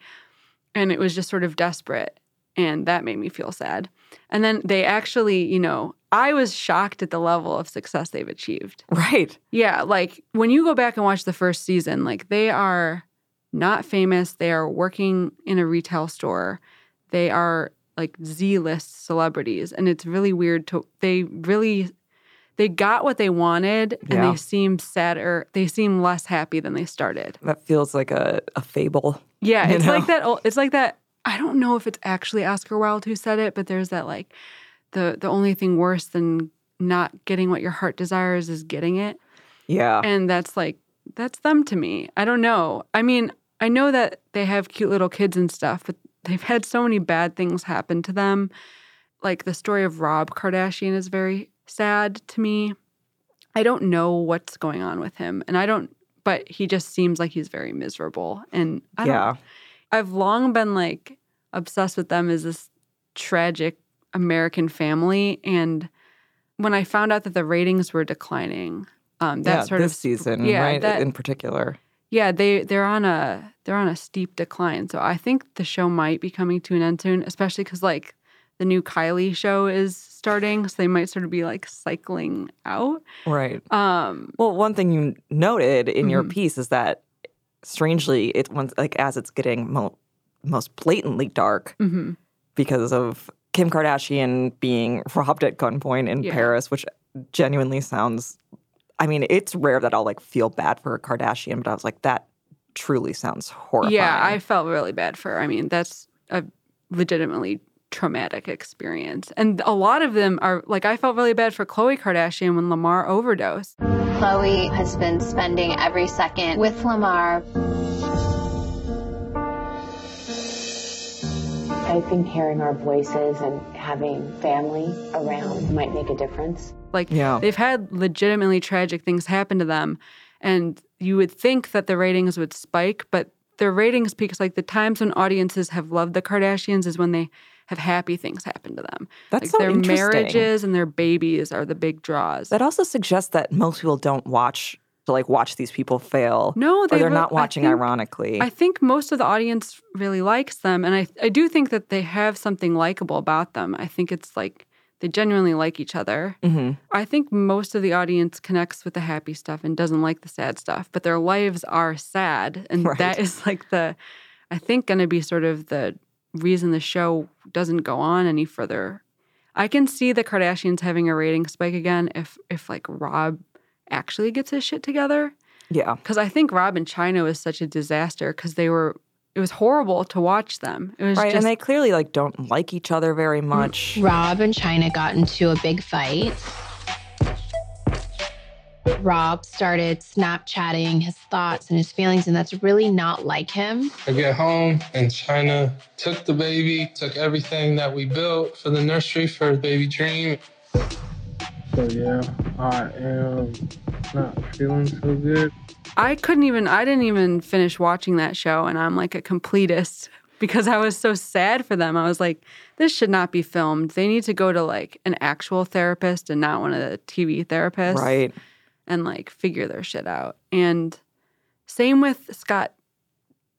[0.74, 2.20] And it was just sort of desperate.
[2.56, 3.90] And that made me feel sad.
[4.30, 8.28] And then they actually, you know, I was shocked at the level of success they've
[8.28, 8.84] achieved.
[8.92, 9.38] Right.
[9.52, 13.04] Yeah, like when you go back and watch the first season, like they are
[13.54, 14.34] not famous.
[14.34, 16.60] They are working in a retail store.
[17.12, 21.92] They are like Z-list celebrities and it's really weird to they really
[22.58, 24.32] they got what they wanted and Yeah.
[24.32, 25.48] they seem sadder.
[25.54, 27.38] They seem less happy than they started.
[27.42, 29.22] That feels like a, a fable.
[29.42, 29.94] Yeah, it's know?
[29.94, 33.40] like that it's like that I don't know if it's actually Oscar Wilde who said
[33.40, 34.34] it, but there's that like
[34.92, 36.52] the the only thing worse than
[36.82, 39.18] not getting what your heart desires is getting it.
[39.68, 40.02] Yeah.
[40.04, 40.78] And that's like,
[41.16, 42.10] that's them to me.
[42.18, 42.84] I don't know.
[42.94, 46.66] I mean, I know that they have cute little kids and stuff, but they've had
[46.66, 48.50] so many bad things happen to them.
[49.24, 52.74] Like the story of Rob Kardashian is very sad to me.
[53.56, 55.44] I don't know what's going on with him.
[55.48, 58.44] And I don't, but he just seems like he's very miserable.
[58.52, 59.36] And I don't, yeah.
[59.92, 61.18] I've long been like
[61.54, 62.70] obsessed with them as this
[63.14, 63.78] tragic
[64.14, 65.40] American family.
[65.44, 65.88] And
[66.58, 68.88] when I found out that the ratings were declining,
[69.20, 69.64] um, that yeah.
[69.64, 70.82] sort this of season, yeah, right?
[70.82, 71.78] that- In particular.
[72.10, 74.90] yeah, they they're on a they're on a steep decline.
[74.90, 78.16] So I think the show might be coming to an end soon, especially because like
[78.58, 83.02] the new Kylie show is starting, so they might sort of be like cycling out.
[83.26, 83.62] Right.
[83.72, 86.30] Um, Well, one thing you noted in your Mhm.
[86.30, 87.02] piece is that
[87.64, 89.98] strangely, it once like as it's getting mo-
[90.44, 92.18] most blatantly dark mhm.
[92.56, 96.34] because of Kim Kardashian being robbed at gunpoint in Yeah.
[96.34, 96.86] Paris, which
[97.34, 98.38] genuinely sounds.
[99.00, 101.84] I mean, it's rare that I'll like feel bad for a Kardashian, but I was
[101.84, 102.28] like, that
[102.76, 103.92] truly sounds horrible.
[103.92, 105.40] Yeah, I felt really bad for her.
[105.40, 106.44] I mean, that's a
[106.90, 107.60] legitimately
[107.90, 109.32] traumatic experience.
[109.36, 112.70] And a lot of them are like I felt really bad for Khloe Kardashian when
[112.70, 113.78] Lamar overdosed.
[113.80, 117.44] Khloe has been spending every second with Lamar.
[121.92, 126.74] I think hearing our voices and having family around might make a difference.
[126.94, 127.40] Like Yeah.
[127.40, 130.00] they've had legitimately tragic things happen to them
[130.40, 134.62] and you would think that the ratings would spike, but their ratings because like the
[134.62, 137.30] times when audiences have loved the Kardashians is when they
[137.68, 139.10] have happy things happen to them.
[139.30, 139.98] That's like so their interesting.
[140.24, 142.50] marriages and their babies are the big draws.
[142.50, 146.54] That also suggests that most people don't watch to like watch these people fail.
[146.56, 148.42] No, or they they're re- not watching think- ironically.
[148.42, 151.90] I think most of the audience really likes them, and I I do think that
[151.90, 153.76] they have something likable about them.
[153.80, 154.68] I think it's like
[155.00, 156.36] they genuinely like each other.
[156.44, 156.78] Mhm.
[156.92, 160.30] I think most of the audience connects with the happy stuff and doesn't like the
[160.30, 162.98] sad stuff, but their lives are sad, and Right.
[163.00, 163.96] that is like the
[164.52, 165.98] I think going to be sort of the
[166.34, 169.02] reason the show doesn't go on any further.
[169.56, 173.40] I can see the Kardashians having a rating spike again if if like Rob
[173.92, 175.34] actually gets his shit together
[175.70, 175.96] Yeah.
[175.96, 178.96] because I think Rob and Chyna was such a disaster because they were.
[179.34, 180.94] It was horrible to watch them.
[181.00, 181.32] It was Right.
[181.32, 183.98] just and they clearly like don't like each other very much.
[184.02, 186.34] Rob and Chyna got into a big fight.
[189.02, 193.90] Rob started Snapchatting his thoughts and his feelings, and that's really not like him.
[194.08, 198.84] I get home and Chyna took the baby, took everything that we built for the
[198.84, 200.38] nursery for baby Dream.
[201.76, 202.22] So yeah,
[202.60, 203.54] I am
[204.14, 205.54] not feeling so good.
[205.96, 206.68] I couldn't even.
[206.68, 210.98] I didn't even finish watching that show, and I'm like a completist because I was
[210.98, 211.96] so sad for them.
[211.96, 212.44] I was like,
[212.78, 213.92] this should not be filmed.
[213.92, 217.46] They need to go to like an actual therapist and not one of the TV
[217.46, 218.34] therapists, Right.
[218.88, 220.38] And like figure their shit out.
[220.52, 220.98] And
[221.68, 222.74] same with Scott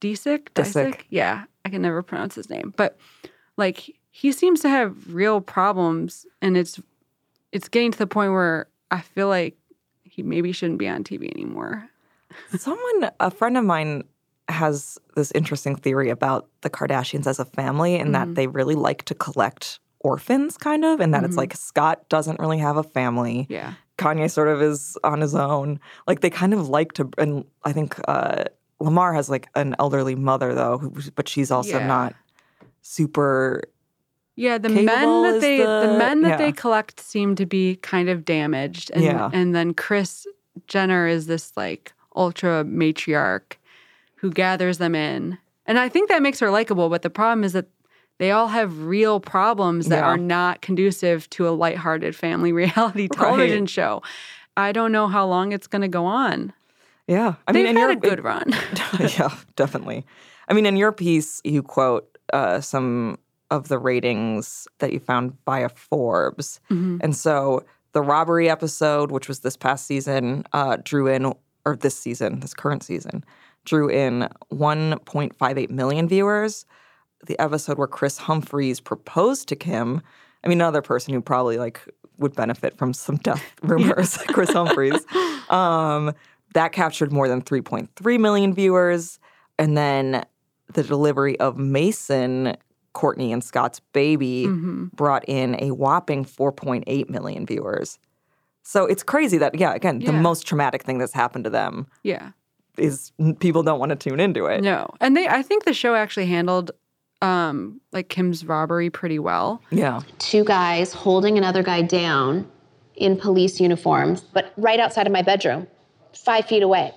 [0.02, 0.48] Disick.
[0.54, 1.02] Disick.
[1.08, 2.98] Yeah, I can never pronounce his name, but
[3.56, 6.78] like he seems to have real problems, and it's
[7.52, 9.56] it's getting to the point where I feel like
[10.02, 11.88] he maybe shouldn't be on TV anymore.
[12.56, 14.04] Someone, a friend of mine,
[14.48, 18.12] has this interesting theory about the Kardashians as a family and Mhm.
[18.12, 21.38] that they really like to collect orphans, kind of, and that it's Mhm.
[21.38, 23.46] like Scott doesn't really have a family.
[23.48, 23.74] Yeah.
[23.98, 25.78] Kanye sort of is on his own.
[26.08, 28.44] Like they kind of like to, and I think uh,
[28.80, 31.86] Lamar has like an elderly mother though, who, but she's also Yeah.
[31.86, 32.14] not
[32.82, 33.62] super.
[34.34, 36.36] Yeah, the Capable men that they the, the- men that yeah.
[36.36, 38.90] they collect seem to be kind of damaged.
[38.94, 39.30] And Yeah.
[39.32, 40.26] and then Kris
[40.66, 43.56] Jenner is this like ultra matriarch
[44.16, 45.38] who gathers them in.
[45.66, 47.66] And I think that makes her likable, but the problem is that
[48.18, 50.04] they all have real problems that Yeah.
[50.06, 54.02] are not conducive to a lighthearted family reality television show.
[54.56, 56.52] I don't know how long it's going to go on.
[57.08, 58.52] Yeah, I They've mean, had a good run.
[59.00, 60.04] yeah, definitely.
[60.48, 63.18] I mean, in your piece, you quote uh, some
[63.52, 66.58] of the ratings that you found via Forbes.
[66.70, 66.98] Mhm.
[67.02, 71.32] And so the robbery episode, which was this past season, uh, drew in,
[71.66, 73.24] or this season, this current season,
[73.64, 76.64] drew in 1.58 million viewers.
[77.26, 80.00] The episode where Kris Humphries proposed to Kim,
[80.42, 81.80] I mean, another person who probably like
[82.18, 85.04] would benefit from some death rumors, Kris Humphries.
[85.50, 86.12] Um,
[86.54, 89.18] that captured more than 3.3 million viewers.
[89.58, 90.24] And then
[90.72, 92.56] the delivery of Mason,
[92.94, 94.92] Kourtney, and Scott's baby Mhm.
[94.92, 97.98] brought in a whopping 4.8 million viewers.
[98.62, 102.30] So it's crazy that, yeah, again, the most traumatic thing that's happened to them Yeah.
[102.78, 104.62] is people don't want to tune into it.
[104.62, 104.88] No.
[105.00, 106.70] And they I think the show actually handled
[107.22, 109.60] um like Kim's robbery pretty well.
[109.70, 110.00] Yeah.
[110.18, 112.46] Two guys holding another guy down
[112.96, 115.66] in police uniforms, but right outside of my bedroom,
[116.14, 116.92] five feet away.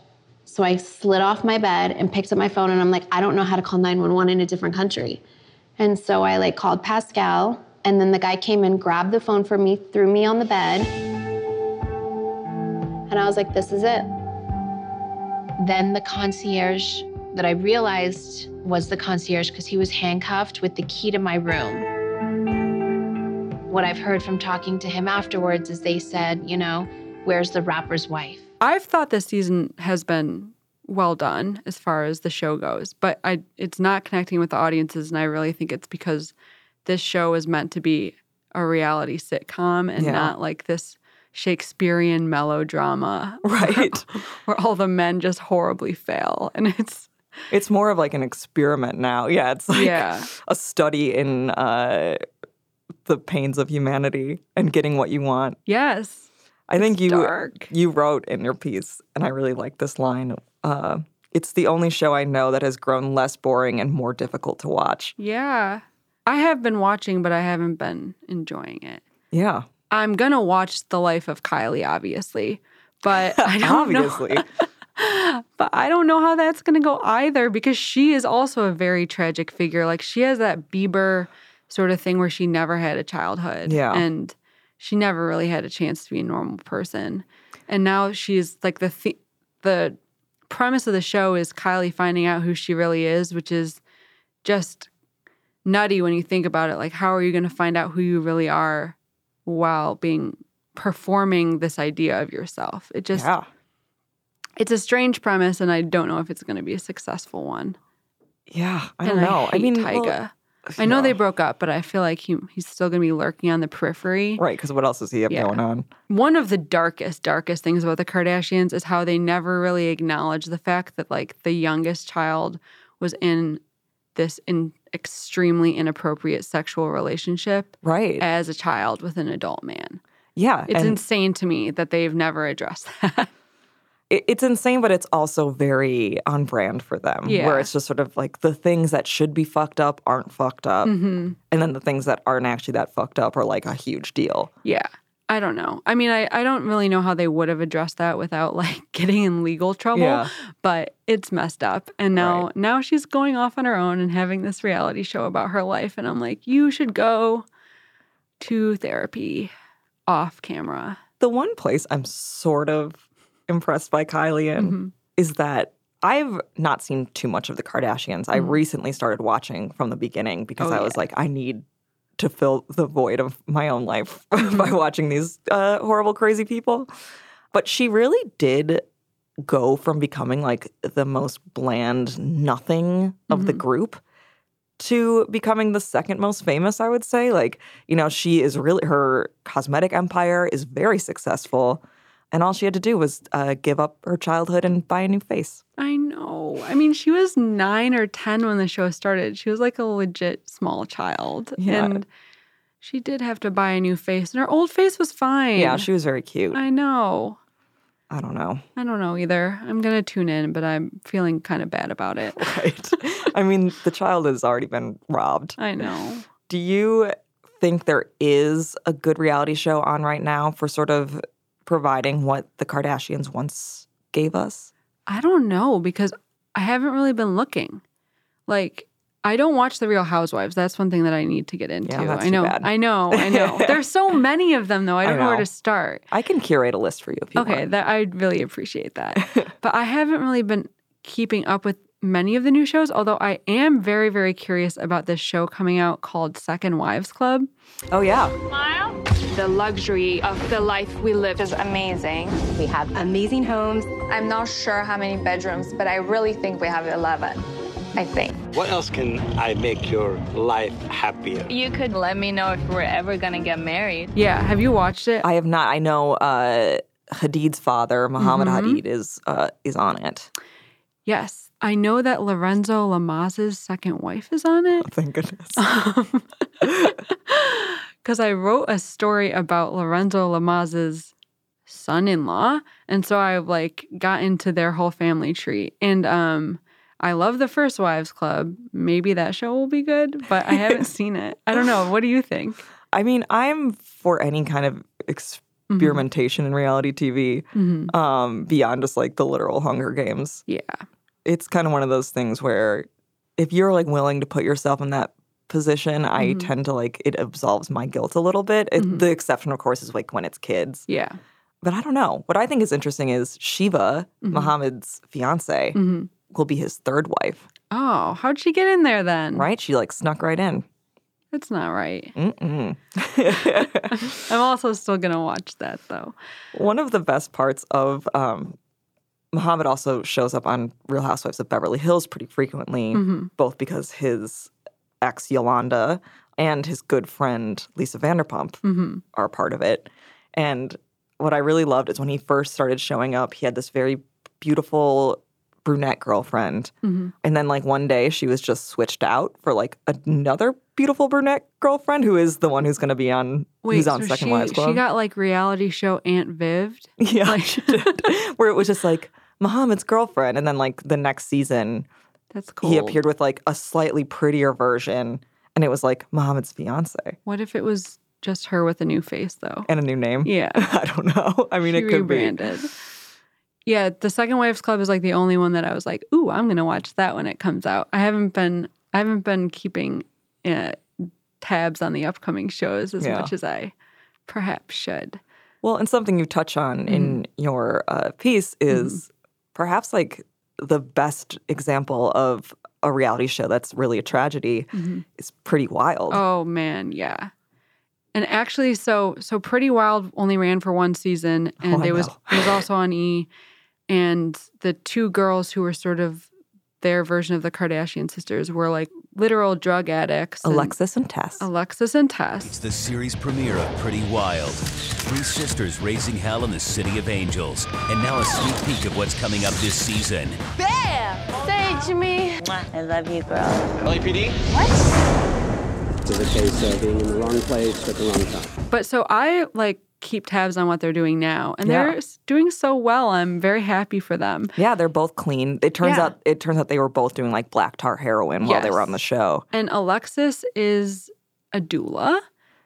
[0.45, 3.19] So I slid off my bed and picked up my phone and I'm like, I
[3.21, 5.21] don't know how to call 911 in a different country.
[5.78, 9.44] And so I like called Pascal and then the guy came and grabbed the phone
[9.44, 10.82] from me, threw me on the bed.
[13.12, 14.02] And I was like, this is it.
[15.68, 17.04] Then the concierge
[17.36, 21.36] that I realized was the concierge because he was handcuffed with the key to my
[21.36, 21.92] room.
[23.70, 26.88] What I've heard from talking to him afterwards is they said, you know,
[27.26, 28.40] where's the rapper's wife?
[28.62, 30.55] I've thought this season has been
[30.88, 34.58] well done as far as the show goes, but I it's not connecting with the
[34.58, 36.34] audiences and I really think it's because
[36.86, 38.15] this show is meant to be
[38.54, 40.12] a reality sitcom and Yeah.
[40.12, 40.98] not like this
[41.32, 43.98] Shakespearean melodrama Right.
[44.45, 47.10] where all the men just horribly fail and it's
[47.52, 49.28] It's more of like an experiment now.
[49.28, 49.52] Yeah.
[49.52, 50.24] It's like Yeah.
[50.48, 52.15] a study in uh,
[53.06, 55.58] the pains of humanity and getting what you want.
[55.65, 56.21] yes.
[56.67, 57.67] I think you dark.
[57.69, 60.36] you wrote in your piece, and I really like this line.
[60.65, 60.99] Uh,
[61.32, 64.67] it's the only show I know that has grown less boring and more difficult to
[64.69, 65.13] watch.
[65.17, 65.82] Yeah.
[66.25, 69.04] I have been watching but I haven't been enjoying it.
[69.32, 72.62] Yeah, I'm gonna watch the life of Kylie, obviously,
[73.04, 74.06] but I don't know.
[74.10, 74.38] obviously.
[75.58, 79.06] But I don't know how that's gonna go either because she is also a very
[79.06, 79.86] tragic figure.
[79.86, 81.28] Like she has that Bieber
[81.67, 83.93] sort of thing where she never had a childhood, Yeah.
[83.93, 84.34] and
[84.78, 87.25] she never really had a chance to be a normal person.
[87.67, 89.19] And now she's like the th-
[89.63, 89.97] the
[90.56, 93.82] premise of the show is Kylie finding out who she really is, which is
[94.46, 94.88] just
[95.65, 96.78] nutty when you think about it.
[96.78, 98.96] Like, how are you going to find out who you really are
[99.44, 100.38] while being
[100.74, 102.89] performing this idea of yourself?
[102.96, 103.44] It just, yeah,
[104.56, 107.44] it's a strange premise, and I don't know if it's going to be a successful
[107.44, 107.76] one.
[108.48, 108.88] yeah.
[108.98, 109.50] I don't know.
[109.52, 110.06] I, hate mean, Tyga.
[110.06, 110.32] well,
[110.78, 113.12] I know they broke up, but I feel like he he's still going to be
[113.12, 114.38] lurking on the periphery.
[114.39, 115.43] right because what else does he have Yeah.
[115.43, 115.86] going on?
[116.08, 120.45] One of the darkest, darkest things about the Kardashians is how they never really acknowledge
[120.45, 122.60] the fact that like the youngest child
[122.99, 123.60] was in
[124.15, 128.21] this in extremely inappropriate sexual relationship Right.
[128.21, 129.99] as a child with an adult man.
[130.36, 133.28] yeah, It's insane to me that they've never addressed that.
[134.10, 137.28] It, it's insane, but it's also very on brand for them.
[137.28, 137.46] Yeah.
[137.48, 140.68] Where it's just sort of like the things that should be fucked up aren't fucked
[140.68, 143.74] up, hmm and then the things that aren't actually that fucked up are like a
[143.74, 144.52] huge deal.
[144.63, 144.88] Yeah.
[145.28, 145.82] I don't know.
[145.88, 148.80] I mean, I, I don't really know how they would have addressed that without like
[148.91, 150.04] getting in legal trouble.
[150.04, 150.28] Yeah.
[150.62, 151.89] But it's messed up.
[151.98, 152.56] And now Right.
[152.56, 155.96] now she's going off on her own and having this reality show about her life.
[155.98, 157.46] And I'm like, you should go
[158.41, 159.50] to therapy
[160.08, 161.00] off camera.
[161.20, 163.05] The one place I'm sort of
[163.49, 164.91] impressed by Kylie in Mhm.
[165.17, 168.25] is that I've not seen too much of the Kardashians.
[168.29, 168.49] I Mhm.
[168.49, 170.99] recently started watching from the beginning because Oh, I was yeah.
[171.01, 171.63] like, I need
[172.17, 174.75] to fill the void of my own life by Mm-hmm.
[174.75, 176.87] watching these uh, horrible, crazy people.
[177.54, 178.81] But she really did
[179.46, 183.58] go from becoming like the most bland nothing of the Mhm.
[183.58, 183.96] group
[184.77, 187.31] to becoming the second most famous, I would say.
[187.31, 191.83] Like, you know, she is really, her cosmetic empire is very successful.
[192.32, 195.08] And all she had to do was uh, give up her childhood and buy a
[195.08, 195.63] new face.
[195.78, 196.62] I know.
[196.65, 199.38] I mean, she was nine or 10 when the show started.
[199.38, 201.54] She was like a legit small child.
[201.58, 201.86] Yeah.
[201.86, 202.06] And
[202.80, 204.34] she did have to buy a new face.
[204.34, 205.60] And her old face was fine.
[205.60, 206.56] Yeah, she was very cute.
[206.56, 207.38] I know.
[208.10, 208.60] I don't know.
[208.78, 209.60] I don't know either.
[209.63, 212.34] I'm gonna tune in, but I'm feeling kind of bad about it.
[212.58, 212.90] Right.
[213.34, 215.56] I mean, the child has already been robbed.
[215.58, 216.17] I know.
[216.48, 217.12] Do you
[217.60, 221.19] think there is a good reality show on right now for sort of
[221.66, 224.72] providing what the Kardashians once gave us?
[225.08, 226.13] I don't know because
[226.56, 227.82] I haven't really been looking.
[228.48, 228.88] Like,
[229.24, 230.54] I don't watch The Real Housewives.
[230.56, 231.98] That's one thing that I need to get into.
[231.98, 232.44] that's I know.
[232.44, 232.62] bad.
[232.63, 233.12] I know.
[233.12, 233.58] I know.
[233.68, 234.98] There's so many of them though.
[234.98, 235.28] I I don't know.
[235.28, 236.04] where to start.
[236.12, 237.72] I can curate a list for you if you Okay, want.
[237.72, 239.18] that I'd really appreciate that.
[239.62, 240.70] but I haven't really been
[241.04, 245.06] keeping up with many of the new shows, although I am very, very curious about
[245.06, 247.43] this show coming out called Second Wives Club.
[247.91, 248.29] Oh yeah.
[249.35, 252.29] The luxury of the life we live is amazing.
[252.58, 253.83] We have amazing homes.
[254.10, 257.37] I'm not sure how many bedrooms, but I really think we have 11.
[257.97, 258.33] I think.
[258.56, 261.45] What else can I make your life happier?
[261.49, 264.12] You could let me know if we're ever gonna get married.
[264.15, 265.21] Yeah, have you watched it?
[265.23, 265.69] I have not.
[265.69, 266.79] I know uh,
[267.13, 268.81] Hadid's father, Mohamed Mhm.
[268.81, 270.29] Hadid, is uh, is on it.
[271.06, 271.44] Yes.
[271.62, 274.93] I know that Lorenzo Lamas's second wife is on it.
[274.93, 275.49] Thank goodness.
[278.03, 281.15] Because I wrote a story about Lorenzo Lamas's
[281.65, 285.71] son-in-law, and so I like got into their whole family tree.
[285.81, 286.60] And um,
[286.99, 288.56] I love the First Wives Club.
[288.71, 291.39] Maybe that show will be good, but I haven't seen it.
[291.47, 291.89] I don't know.
[291.89, 292.56] What do you think?
[292.93, 297.93] I mean, I'm for any kind of experimentation in reality TV Mhm.
[297.95, 300.43] um, beyond just like the literal Hunger Games.
[300.45, 300.60] Yeah.
[301.26, 302.86] It's kind of one of those things where
[303.38, 305.13] if you're like willing to put yourself in that
[305.48, 306.40] position, I Mhm.
[306.48, 308.69] tend to like it absolves my guilt a little bit.
[308.71, 309.00] It, Mhm.
[309.00, 310.86] The exception, of course, is like when it's kids.
[310.88, 311.10] Yeah.
[311.62, 312.23] But I don't know.
[312.28, 314.32] What I think is interesting is Shiva, Mhm.
[314.32, 316.10] Mohamed's fiance, Mhm.
[316.36, 319.36] will be his third wife, Oh, how'd she get in there then?
[319.38, 319.60] right?
[319.60, 320.63] She like snuck right in.
[321.32, 322.12] That's not right.
[323.15, 326.13] I'm also still gonna watch that though.
[326.54, 328.58] One of the best parts of um,
[329.36, 333.29] Mohamed also shows up on Real Housewives of Beverly Hills pretty frequently, Mhm.
[333.38, 334.50] both because his
[335.02, 336.02] ex Yolanda
[336.38, 339.02] and his good friend Lisa Vanderpump Mhm.
[339.13, 339.90] are part of it.
[340.33, 340.75] And
[341.17, 344.02] what I really loved is when he first started showing up, he had this very
[344.40, 345.21] beautiful
[345.63, 346.71] brunette girlfriend.
[346.83, 347.13] Mhm.
[347.23, 351.48] And then, like, one day she was just switched out for like another beautiful brunette
[351.60, 354.27] girlfriend who is the one who's going to be on, Wait, who's on so Second
[354.27, 354.69] she, Wives Club.
[354.69, 356.88] she got like reality show Aunt Viv'd?
[357.00, 358.02] Yeah, she did.
[358.38, 359.10] Where it was just like
[359.40, 361.86] Mohamed's girlfriend, and then like the next season,
[362.33, 362.69] That's cool.
[362.69, 365.19] he appeared with like a slightly prettier version,
[365.56, 369.02] and it was like Mohamed's fiance What if it was just her with a new
[369.02, 369.65] face though?
[369.69, 370.23] and a new name.
[370.25, 370.52] Yeah.
[370.56, 371.48] I don't know.
[371.52, 372.60] I mean, she it could rebranded.
[373.65, 376.29] Yeah, the Second Wives Club is like the only one that I was like, "Ooh,
[376.29, 380.04] I'm gonna watch that when it comes out." I haven't been, I haven't been keeping
[380.46, 380.73] uh,
[381.42, 383.19] tabs on the upcoming shows as Yeah.
[383.19, 383.73] much as I
[384.27, 385.19] perhaps should.
[385.63, 387.42] Well, and something you touch on in Mm-hmm.
[387.44, 389.12] your uh, piece is
[389.56, 390.21] perhaps like
[390.62, 392.53] the best example of
[392.83, 395.03] a reality show that's really a tragedy Mhm.
[395.17, 396.13] is Pretty Wild.
[396.13, 397.29] Oh man, yeah.
[398.13, 402.08] And actually, so so Pretty Wild only ran for one season, and Oh, it was
[402.31, 403.27] it was also on E.
[403.89, 406.27] And the two girls who were sort of
[406.86, 410.46] their version of the Kardashian sisters were like literal drug addicts.
[410.46, 411.36] and- Alexis and Tess.
[411.42, 412.46] Alexis and Tess.
[412.46, 414.52] It's the series premiere of Pretty Wild.
[414.52, 417.65] Three sisters raising hell in the City of Angels.
[417.90, 420.29] And now a sneak peek of what's coming up this season.
[420.60, 421.46] Bam!
[421.48, 422.40] Say it to me.
[422.73, 423.40] I love you, girl.
[423.83, 424.29] LAPD?
[424.54, 426.02] What?
[426.02, 428.67] It's a case of being in the wrong place at the wrong time.
[428.69, 431.91] But so I like keep tabs on what they're doing now, and Yeah.
[431.91, 433.10] they're doing so well.
[433.10, 434.45] I'm very happy for them.
[434.56, 435.60] Yeah, they're both clean.
[435.62, 436.06] It turns Yeah.
[436.06, 438.81] out it turns out they were both doing like black tar heroin while they were
[438.81, 439.43] on the show.
[439.51, 441.10] And Alexis is
[441.51, 442.19] a doula,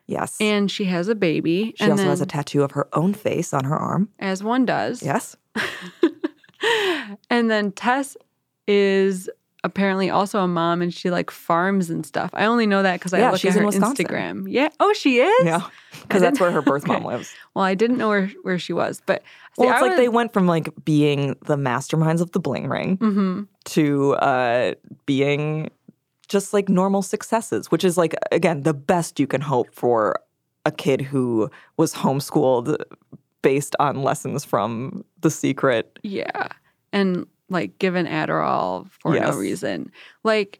[0.05, 0.37] Yes.
[0.39, 1.73] and she has a baby.
[1.77, 4.09] she also has a tattoo of her own face on her arm.
[4.19, 5.01] as one does.
[5.01, 5.35] Yes.
[7.29, 8.17] And then Tess
[8.67, 9.29] is
[9.63, 12.29] apparently also a mom and she like farms and stuff.
[12.33, 13.67] I only know that because I Yeah, look she's at her.
[13.67, 14.45] Instagram.
[14.47, 14.69] Yeah.
[14.79, 15.45] Oh, she is?
[15.45, 15.67] Yeah.
[16.01, 17.33] Because that's where her birth mom lives.
[17.55, 20.07] Well, I didn't know where, where she was, but see, Well, it's I like they
[20.09, 23.47] went from like being the masterminds of the bling ring Mhm.
[23.65, 24.73] to uh,
[25.05, 25.69] being
[26.29, 30.15] just like normal successes, which is like again the best you can hope for
[30.65, 32.77] a kid who was homeschooled
[33.41, 35.97] based on lessons from The Secret.
[36.03, 36.47] Yeah.
[36.93, 39.33] And like given Adderall for Yes.
[39.33, 39.91] no reason.
[40.23, 40.59] Like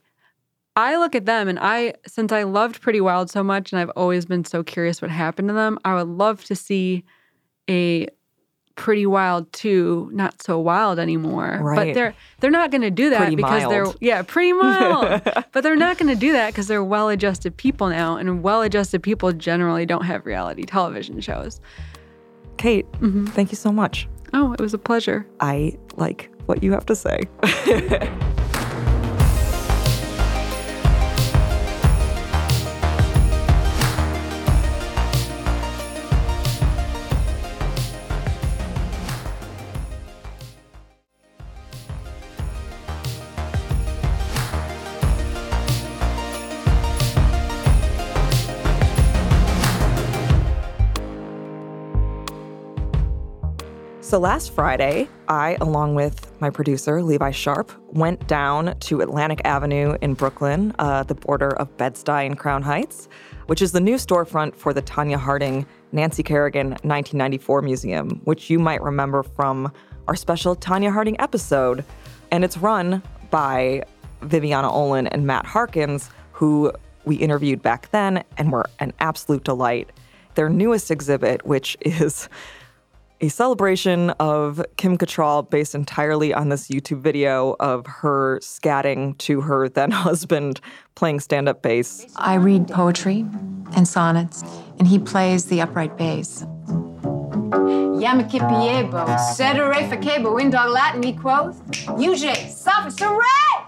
[0.76, 3.90] I look at them and I since I loved Pretty Wild so much and I've
[3.96, 7.04] always been so curious what happened to them, I would love to see
[7.68, 8.06] a
[8.76, 11.60] Pretty Wild 2 not so wild anymore.
[11.74, 15.20] But they're they're not going to do that Pretty because they're yeah, pretty mild.
[15.52, 19.32] but they're not going to do that cuz they're well-adjusted people now and well-adjusted people
[19.32, 21.60] generally don't have reality television shows.
[22.56, 23.26] Kate, Mm-hmm.
[23.26, 24.08] thank you so much.
[24.32, 25.26] Oh, it was a pleasure.
[25.40, 27.20] I like what you have to say.
[54.10, 59.96] So last Friday, I, along with my producer, Levi Sharp, went down to Atlantic Avenue
[60.00, 63.08] in Brooklyn, uh, the border of Bed-Stuy and Crown Heights,
[63.46, 68.58] which is the new storefront for the Tonya Harding Nancy Kerrigan 1994 Museum, which you
[68.58, 69.72] might remember from
[70.08, 71.84] our special Tonya Harding episode.
[72.32, 73.84] And it's run by
[74.22, 76.72] Viviana Olen and Matt Harkins, who
[77.04, 79.88] we interviewed back then and were an absolute delight.
[80.34, 82.28] Their newest exhibit, which is
[83.20, 89.42] a celebration of Kim Cattrall based entirely on this YouTube video of her scatting to
[89.42, 90.60] her then husband
[90.94, 92.06] playing stand up bass.
[92.16, 93.26] I read poetry
[93.76, 94.42] and sonnets,
[94.78, 96.44] and he plays the upright bass.
[98.00, 101.60] Yamakipiebo, sedere facebo, in dog Latin, he quoth,
[101.98, 103.66] UJ, suffix, hooray!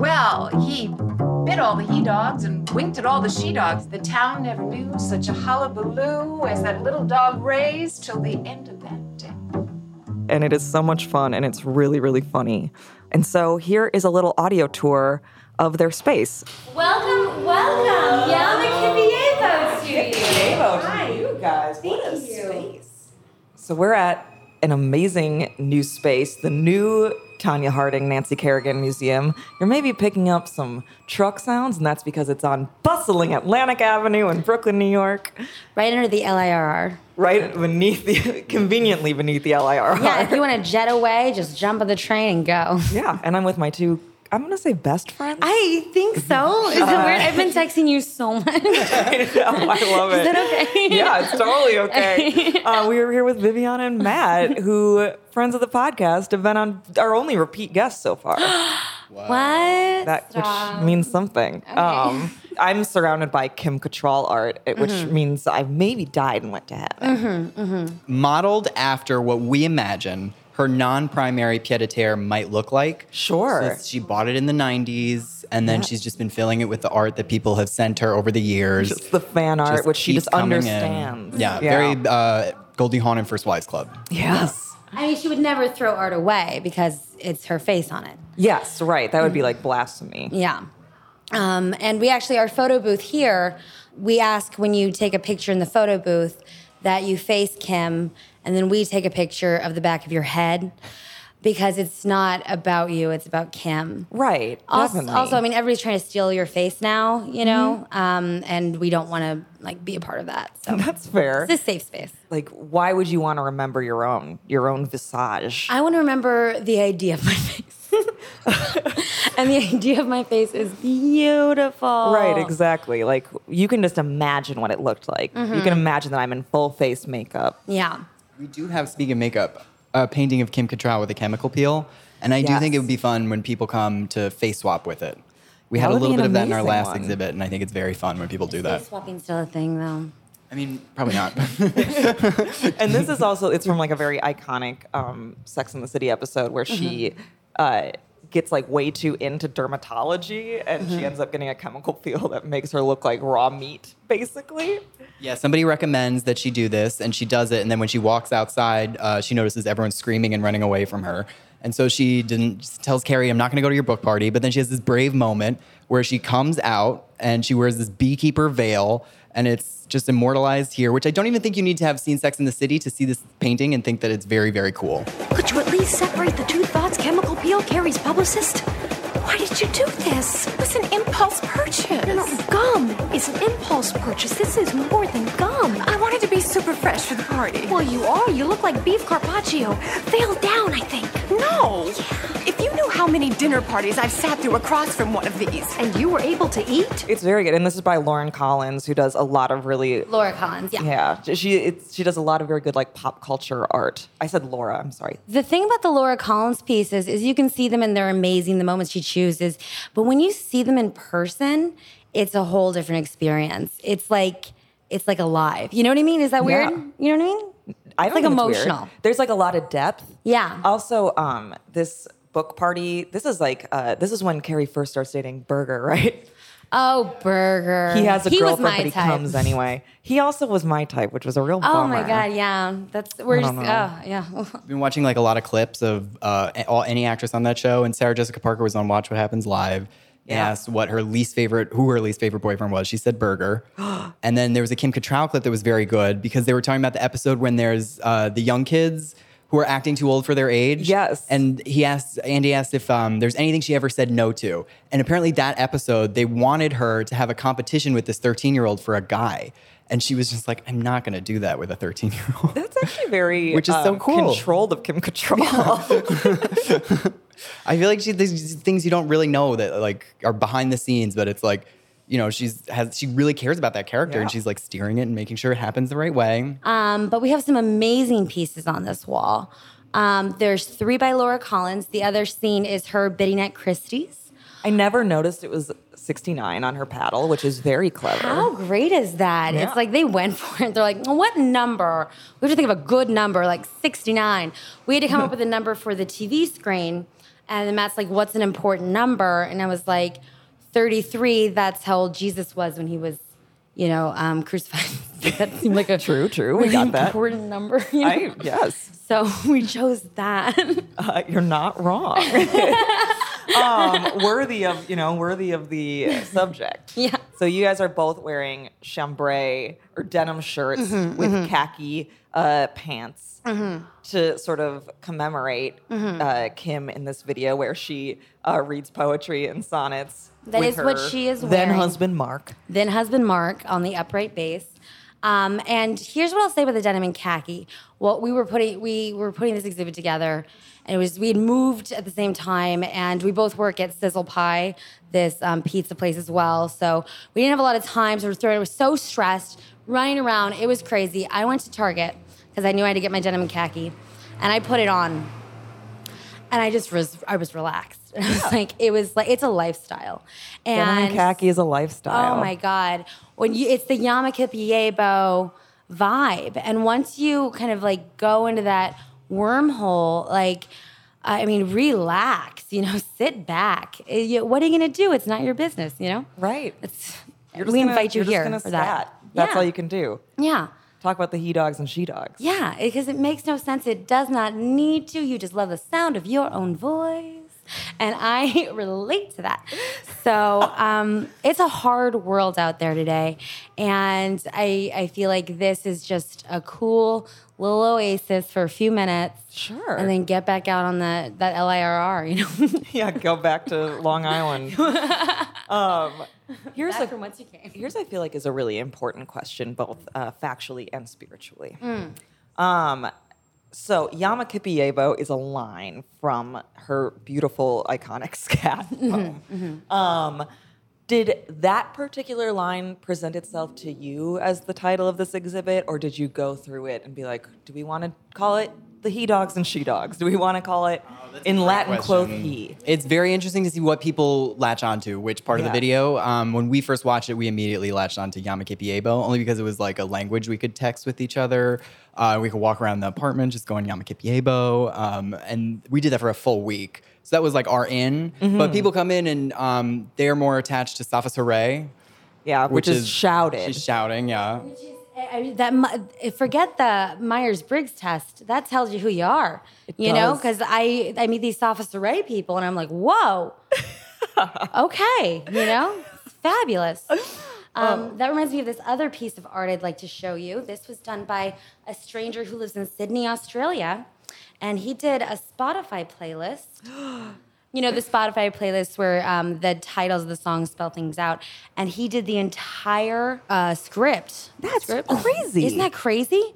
[0.00, 0.88] Well, he
[1.44, 3.86] bit all the he dogs and winked at all the she dogs.
[3.86, 8.68] The town never knew such a hullabaloo as that little dog raised till the end
[8.68, 9.32] of that day.
[10.28, 12.70] And it is so much fun and it's really, really funny.
[13.10, 15.20] And so here is a little audio tour
[15.58, 16.44] of their space.
[16.74, 20.78] Welcome, welcome, Yamakipiebo Studio.
[20.78, 21.80] Hi, you guys.
[21.80, 22.80] Thank you.
[23.56, 24.31] So we're at
[24.62, 29.34] an amazing new space, the new Tonya Harding Nancy Kerrigan Museum.
[29.58, 34.28] You're maybe picking up some truck sounds, and that's because it's on bustling Atlantic Avenue
[34.28, 35.32] in Brooklyn, New York.
[35.74, 36.96] Right under the LIRR.
[37.16, 40.00] Right beneath the, conveniently beneath the LIRR.
[40.00, 42.80] Yeah, if you want to jet away, just jump on the train and go.
[42.92, 43.98] Yeah, and I'm with my two,
[44.32, 45.38] I'm gonna say best friends.
[45.42, 46.70] I think so.
[46.70, 47.20] Is it weird?
[47.20, 48.46] I've been texting you so much.
[48.48, 48.58] I
[49.34, 50.20] know, I love it.
[50.22, 50.36] Is it
[50.70, 50.96] okay?
[50.96, 52.62] Yeah, it's totally okay.
[52.64, 56.56] Uh, we were here with Viviana and Matt, who friends of the podcast have been
[56.56, 58.38] on our only repeat guests so far.
[59.12, 59.26] What?
[59.28, 60.76] That Stop.
[60.78, 61.62] which means something.
[61.66, 65.10] Um, I'm surrounded by Kim Cattrall art, it- which Mhm.
[65.12, 66.98] means I maybe died and went to heaven.
[67.18, 67.94] Mm-hmm, mm-hmm.
[68.06, 73.06] modeled after what we imagine her non-primary pied-a-terre might look like.
[73.10, 73.74] Sure.
[73.76, 75.86] So she bought it in the 90s, and then Yeah.
[75.86, 78.40] she's just been filling it with the art that people have sent her over the
[78.40, 78.88] years.
[78.90, 81.36] Just the fan art, which she just understands.
[81.36, 81.70] Yeah, Yeah.
[81.70, 83.88] very uh, Goldie Hawn and First Wives Club.
[84.10, 84.70] Yes.
[84.92, 88.16] I mean, she would never throw art away because it's her face on it.
[88.36, 89.10] Yes, right.
[89.10, 90.28] That would be like blasphemy.
[90.32, 90.60] Yeah.
[91.32, 93.58] Um, and we actually, our photo booth here,
[93.98, 96.42] we ask when you take a picture in the photo booth
[96.82, 98.10] that you face Kim
[98.44, 100.72] and then we take a picture of the back of your head
[101.42, 104.06] because it's not about you, it's about Kim.
[104.10, 104.60] Right.
[104.68, 108.76] Also, also, I mean, everybody's trying to steal your face now, you know, um, and
[108.76, 110.52] we don't want to like be a part of that.
[110.64, 111.44] So That's fair.
[111.48, 112.12] It's a safe space.
[112.30, 115.66] Like, why would you want to remember your own, your own visage?
[115.68, 117.78] I want to remember the idea of my face.
[119.36, 122.12] and the idea of my face is beautiful.
[122.12, 123.04] Right, exactly.
[123.04, 125.34] Like you can just imagine what it looked like.
[125.34, 125.64] You Mhm.
[125.64, 127.62] can imagine that I'm in full face makeup.
[127.66, 127.98] Yeah.
[128.42, 129.64] We do have, speaking of makeup,
[129.94, 131.86] a painting of Kim Cattrall with a chemical peel,
[132.20, 135.00] and I do think it would be fun when people come to face swap with
[135.00, 135.16] it.
[135.70, 136.96] We That had a little bit of that in our last one.
[136.96, 138.80] exhibit, and I think it's very fun when people do that.
[138.80, 140.10] Face swapping's still a thing, though.
[140.50, 141.36] I mean, probably not.
[142.80, 146.10] and this is also it's from like a very iconic um, Sex in the City
[146.10, 147.14] episode where she
[147.60, 147.92] uh,
[148.32, 151.02] gets like way too into dermatology and she Mhm.
[151.04, 154.80] ends up getting a chemical peel that makes her look like raw meat, basically.
[155.20, 157.60] Yeah, somebody recommends that she do this, and she does it.
[157.62, 161.04] And then when she walks outside, uh, she notices everyone screaming and running away from
[161.04, 161.26] her.
[161.64, 164.30] And so she didn't tells Carrie, "I'm not going to go to your book party."
[164.30, 167.88] But then she has this brave moment where she comes out and she wears this
[167.88, 170.90] beekeeper veil, and it's just immortalized here.
[170.90, 172.90] Which I don't even think you need to have seen Sex in the City to
[172.90, 175.04] see this painting and think that it's very, very cool.
[175.34, 177.01] Could you at least separate the two thoughts chemical peel
[177.66, 178.60] Carrie's publicist?
[179.24, 180.46] Why did you do this?
[180.46, 182.06] It was an impulse purchase.
[182.06, 184.34] No, no, gum is an impulse purchase.
[184.34, 185.80] This is more than gum.
[185.82, 187.66] I wanted to be super fresh for the party.
[187.66, 188.30] Well, you are.
[188.30, 189.74] You look like beef carpaccio.
[190.10, 191.21] Veiled down, I think.
[191.38, 191.86] No.
[192.44, 195.66] If you knew how many dinner parties I've sat through across from one of these,
[195.78, 198.84] and you were able to eat, It's very good, and this is by Lauren Collins,
[198.86, 200.82] who does a lot of really Laura Collins, yeah.
[200.82, 201.34] yeah.
[201.34, 204.08] She it's, she does a lot of very good like pop culture art.
[204.20, 204.78] I said Laura.
[204.78, 205.18] I'm sorry.
[205.28, 208.58] The thing about the Laura Collins pieces is you can see them and they're amazing
[208.58, 209.58] the moments she chooses.
[209.94, 211.74] But when you see them in person,
[212.12, 213.78] it's a whole different experience.
[213.82, 214.52] It's like
[214.90, 215.72] it's like alive.
[215.72, 216.20] You know what I mean?
[216.20, 216.70] Is that weird?
[216.70, 216.76] Yeah.
[216.98, 217.52] You know what I mean?
[217.98, 218.88] I It's like think emotional.
[219.02, 220.04] There's like a lot of depth.
[220.24, 220.60] Yeah.
[220.64, 223.04] Also, um, this book party.
[223.04, 226.28] This is like uh, this is when Carrie first starts dating Berger, right?
[226.74, 227.92] Oh, Berger.
[227.94, 229.04] He has a He was girlfriend, my but he type.
[229.10, 229.84] comes anyway.
[230.00, 231.88] He also was my type, which was a real Oh bummer.
[231.94, 232.74] my god, yeah.
[232.92, 234.24] That's we're just oh yeah.
[234.34, 237.58] I've been watching like a lot of clips of uh, all, any actress on that
[237.58, 239.86] show, and Sarah Jessica Parker was on Watch What Happens Live.
[240.26, 240.50] Yeah.
[240.50, 242.86] Asked what her least favorite, who her least favorite boyfriend was.
[242.86, 243.64] She said Berger.
[244.22, 246.62] and then there was a Kim Cattrall clip that was very good because they were
[246.62, 249.16] talking about the episode when there's uh, the young kids
[249.52, 250.88] who are acting too old for their age.
[250.88, 251.26] Yes.
[251.28, 254.64] And he asked, Andy asked if um, there's anything she ever said no to.
[254.90, 258.64] And apparently that episode, they wanted her to have a competition with this 13 year
[258.64, 259.52] old for a guy.
[259.90, 262.24] And she was just like, I'm not going to do that with a 13 year
[262.42, 262.54] old.
[262.54, 264.32] That's actually very Which is so um, cool.
[264.32, 265.38] Controlled of Kim Cattrall.
[267.66, 270.76] I feel like she these things you don't really know that like are behind the
[270.76, 271.66] scenes, but it's like,
[272.06, 275.02] you know, she's has she really cares about that character and she's like steering it
[275.02, 276.58] and making sure it happens the right way.
[276.64, 279.52] Um, but we have some amazing pieces on this wall.
[279.94, 281.86] Um, there's three by Laura Collins.
[281.86, 284.32] The other scene is her bidding at Christie's.
[284.64, 285.72] I never noticed it was
[286.02, 288.26] 69 on her paddle, which is very clever.
[288.26, 289.54] How great is that?
[289.54, 289.62] Yeah.
[289.66, 290.74] It's like they went for it.
[290.74, 292.08] They're like, what number?
[292.40, 294.52] We have to think of a good number, like 69.
[294.86, 297.06] We had to come up with a number for the TV screen.
[297.52, 299.42] And then Matt's like, what's an important number?
[299.42, 300.16] And I was like,
[300.72, 301.48] 33.
[301.48, 303.18] That's how old Jesus was when he was,
[303.74, 304.98] you know, um, crucified.
[305.38, 306.56] that seemed like a true, true.
[306.56, 307.06] We really got that.
[307.08, 307.84] important number.
[307.92, 308.06] you know?
[308.06, 308.98] I, yes.
[309.06, 310.58] So we chose that.
[310.96, 312.16] Uh, you're not wrong.
[313.56, 316.92] Um, worthy of, you know, worthy of the subject.
[316.96, 317.16] Yeah.
[317.38, 321.48] So you guys are both wearing chambray or denim shirts Mhm, with mhm.
[321.48, 323.84] khaki uh, pants Mhm.
[324.10, 326.20] to sort of commemorate Mhm.
[326.20, 330.30] uh, Kim in this video where she uh, reads poetry and sonnets.
[330.46, 331.68] That with is what she is wearing.
[331.68, 332.52] Then husband Mark.
[332.68, 334.64] then husband Mark on the upright bass.
[335.22, 337.68] Um, and here's what I'll say about the denim and khaki.
[337.98, 340.44] Well, we were putting we were putting this exhibit together,
[340.86, 343.94] and it was we had moved at the same time, and we both work at
[343.94, 344.74] Sizzle Pie,
[345.12, 346.68] this um, pizza place as well.
[346.68, 347.04] So
[347.34, 348.18] we didn't have a lot of time.
[348.18, 350.54] So we were throwing- I was so stressed, running around.
[350.54, 351.28] It was crazy.
[351.30, 352.16] I went to Target
[352.50, 353.92] because I knew I had to get my denim and khaki,
[354.40, 355.26] and I put it on
[356.52, 358.01] and I just was I was relaxed.
[358.20, 360.24] I was like, it was like it's a lifestyle.
[360.66, 362.36] And Denim khaki is a lifestyle.
[362.36, 363.04] Oh my god,
[363.36, 365.52] when you it's the Yamaka Piebo
[365.90, 368.98] vibe, and once you kind of like go into that
[369.30, 370.64] wormhole, like.
[371.24, 372.64] I mean, relax.
[372.70, 374.00] You know, sit back.
[374.08, 375.12] Eh, What are you going to do?
[375.12, 375.94] It's not your business.
[376.00, 376.74] You know, right?
[376.82, 377.16] It's
[377.54, 379.06] You're just we gonna- invite you here for that.
[379.06, 379.14] stat.
[379.32, 379.56] That's Yeah.
[379.58, 380.18] all you can do.
[380.36, 380.66] Yeah.
[381.00, 382.40] Talk about the he dogs and she dogs.
[382.40, 383.86] Yeah, because it makes no sense.
[383.86, 385.20] It does not need to.
[385.20, 387.41] You just love the sound of your own voice.
[387.98, 389.64] And I relate to that.
[390.22, 393.38] So um, it's a hard world out there today.
[393.78, 398.90] And I, I feel like this is just a cool little oasis for a few
[398.90, 399.40] minutes.
[399.50, 399.96] Sure.
[399.96, 402.80] And then get back out on the, that LIRR, you know?
[402.92, 404.78] yeah, go back to Long Island.
[405.68, 406.12] um,
[406.74, 407.70] here's Back a, from whence you came.
[407.72, 411.76] Here's I feel like is a really important question, both uh, factually and spiritually.
[411.80, 412.12] Mm.
[412.56, 413.10] Um,
[413.72, 419.42] so Yama Kipiebo is a line from her beautiful, iconic scat poem.
[419.52, 419.92] Mm-hmm.
[419.92, 420.46] Um,
[421.06, 425.98] did that particular line present itself to you as the title of this exhibit, or
[425.98, 428.70] did you go through it and be like, do we want to call it
[429.02, 430.16] the he dogs and she dogs?
[430.16, 431.02] Do we want to call it
[431.44, 432.76] in Latin quoth he?
[432.86, 436.18] It's very interesting to see what people latch onto, which part of the video.
[436.18, 439.80] Um, when we first watched it, we immediately latched onto Yamakipiebo, only because it was
[439.80, 441.80] like a language we could text with each other.
[442.16, 444.96] Uh, we could walk around the apartment just going Yamakipiebo.
[444.96, 447.02] Um, and we did that for a full week.
[447.24, 448.32] So that was like our in.
[448.40, 448.72] But Mhm.
[448.72, 451.88] people come in and um, they're more attached to Safas Hooray.
[452.44, 453.72] Yeah, which is shouted.
[453.72, 454.60] She's shouting, yeah.
[455.30, 458.46] I mean, that forget the Myers Briggs test.
[458.46, 459.62] That tells you who you are.
[459.86, 463.54] It you know, because I I meet these sophist array people, and I'm like, whoa,
[464.74, 465.96] okay, you know,
[466.42, 467.06] fabulous.
[467.74, 470.60] Um, that reminds me of this other piece of art I'd like to show you.
[470.60, 471.54] This was done by
[471.86, 474.04] a stranger who lives in Sydney, Australia,
[474.60, 476.82] and he did a Spotify playlist.
[477.74, 481.42] You know, the Spotify playlist where um, the titles of the songs spell things out.
[481.76, 484.50] And he did the entire uh, script.
[484.60, 485.66] That's crazy.
[485.66, 486.54] Isn't that crazy?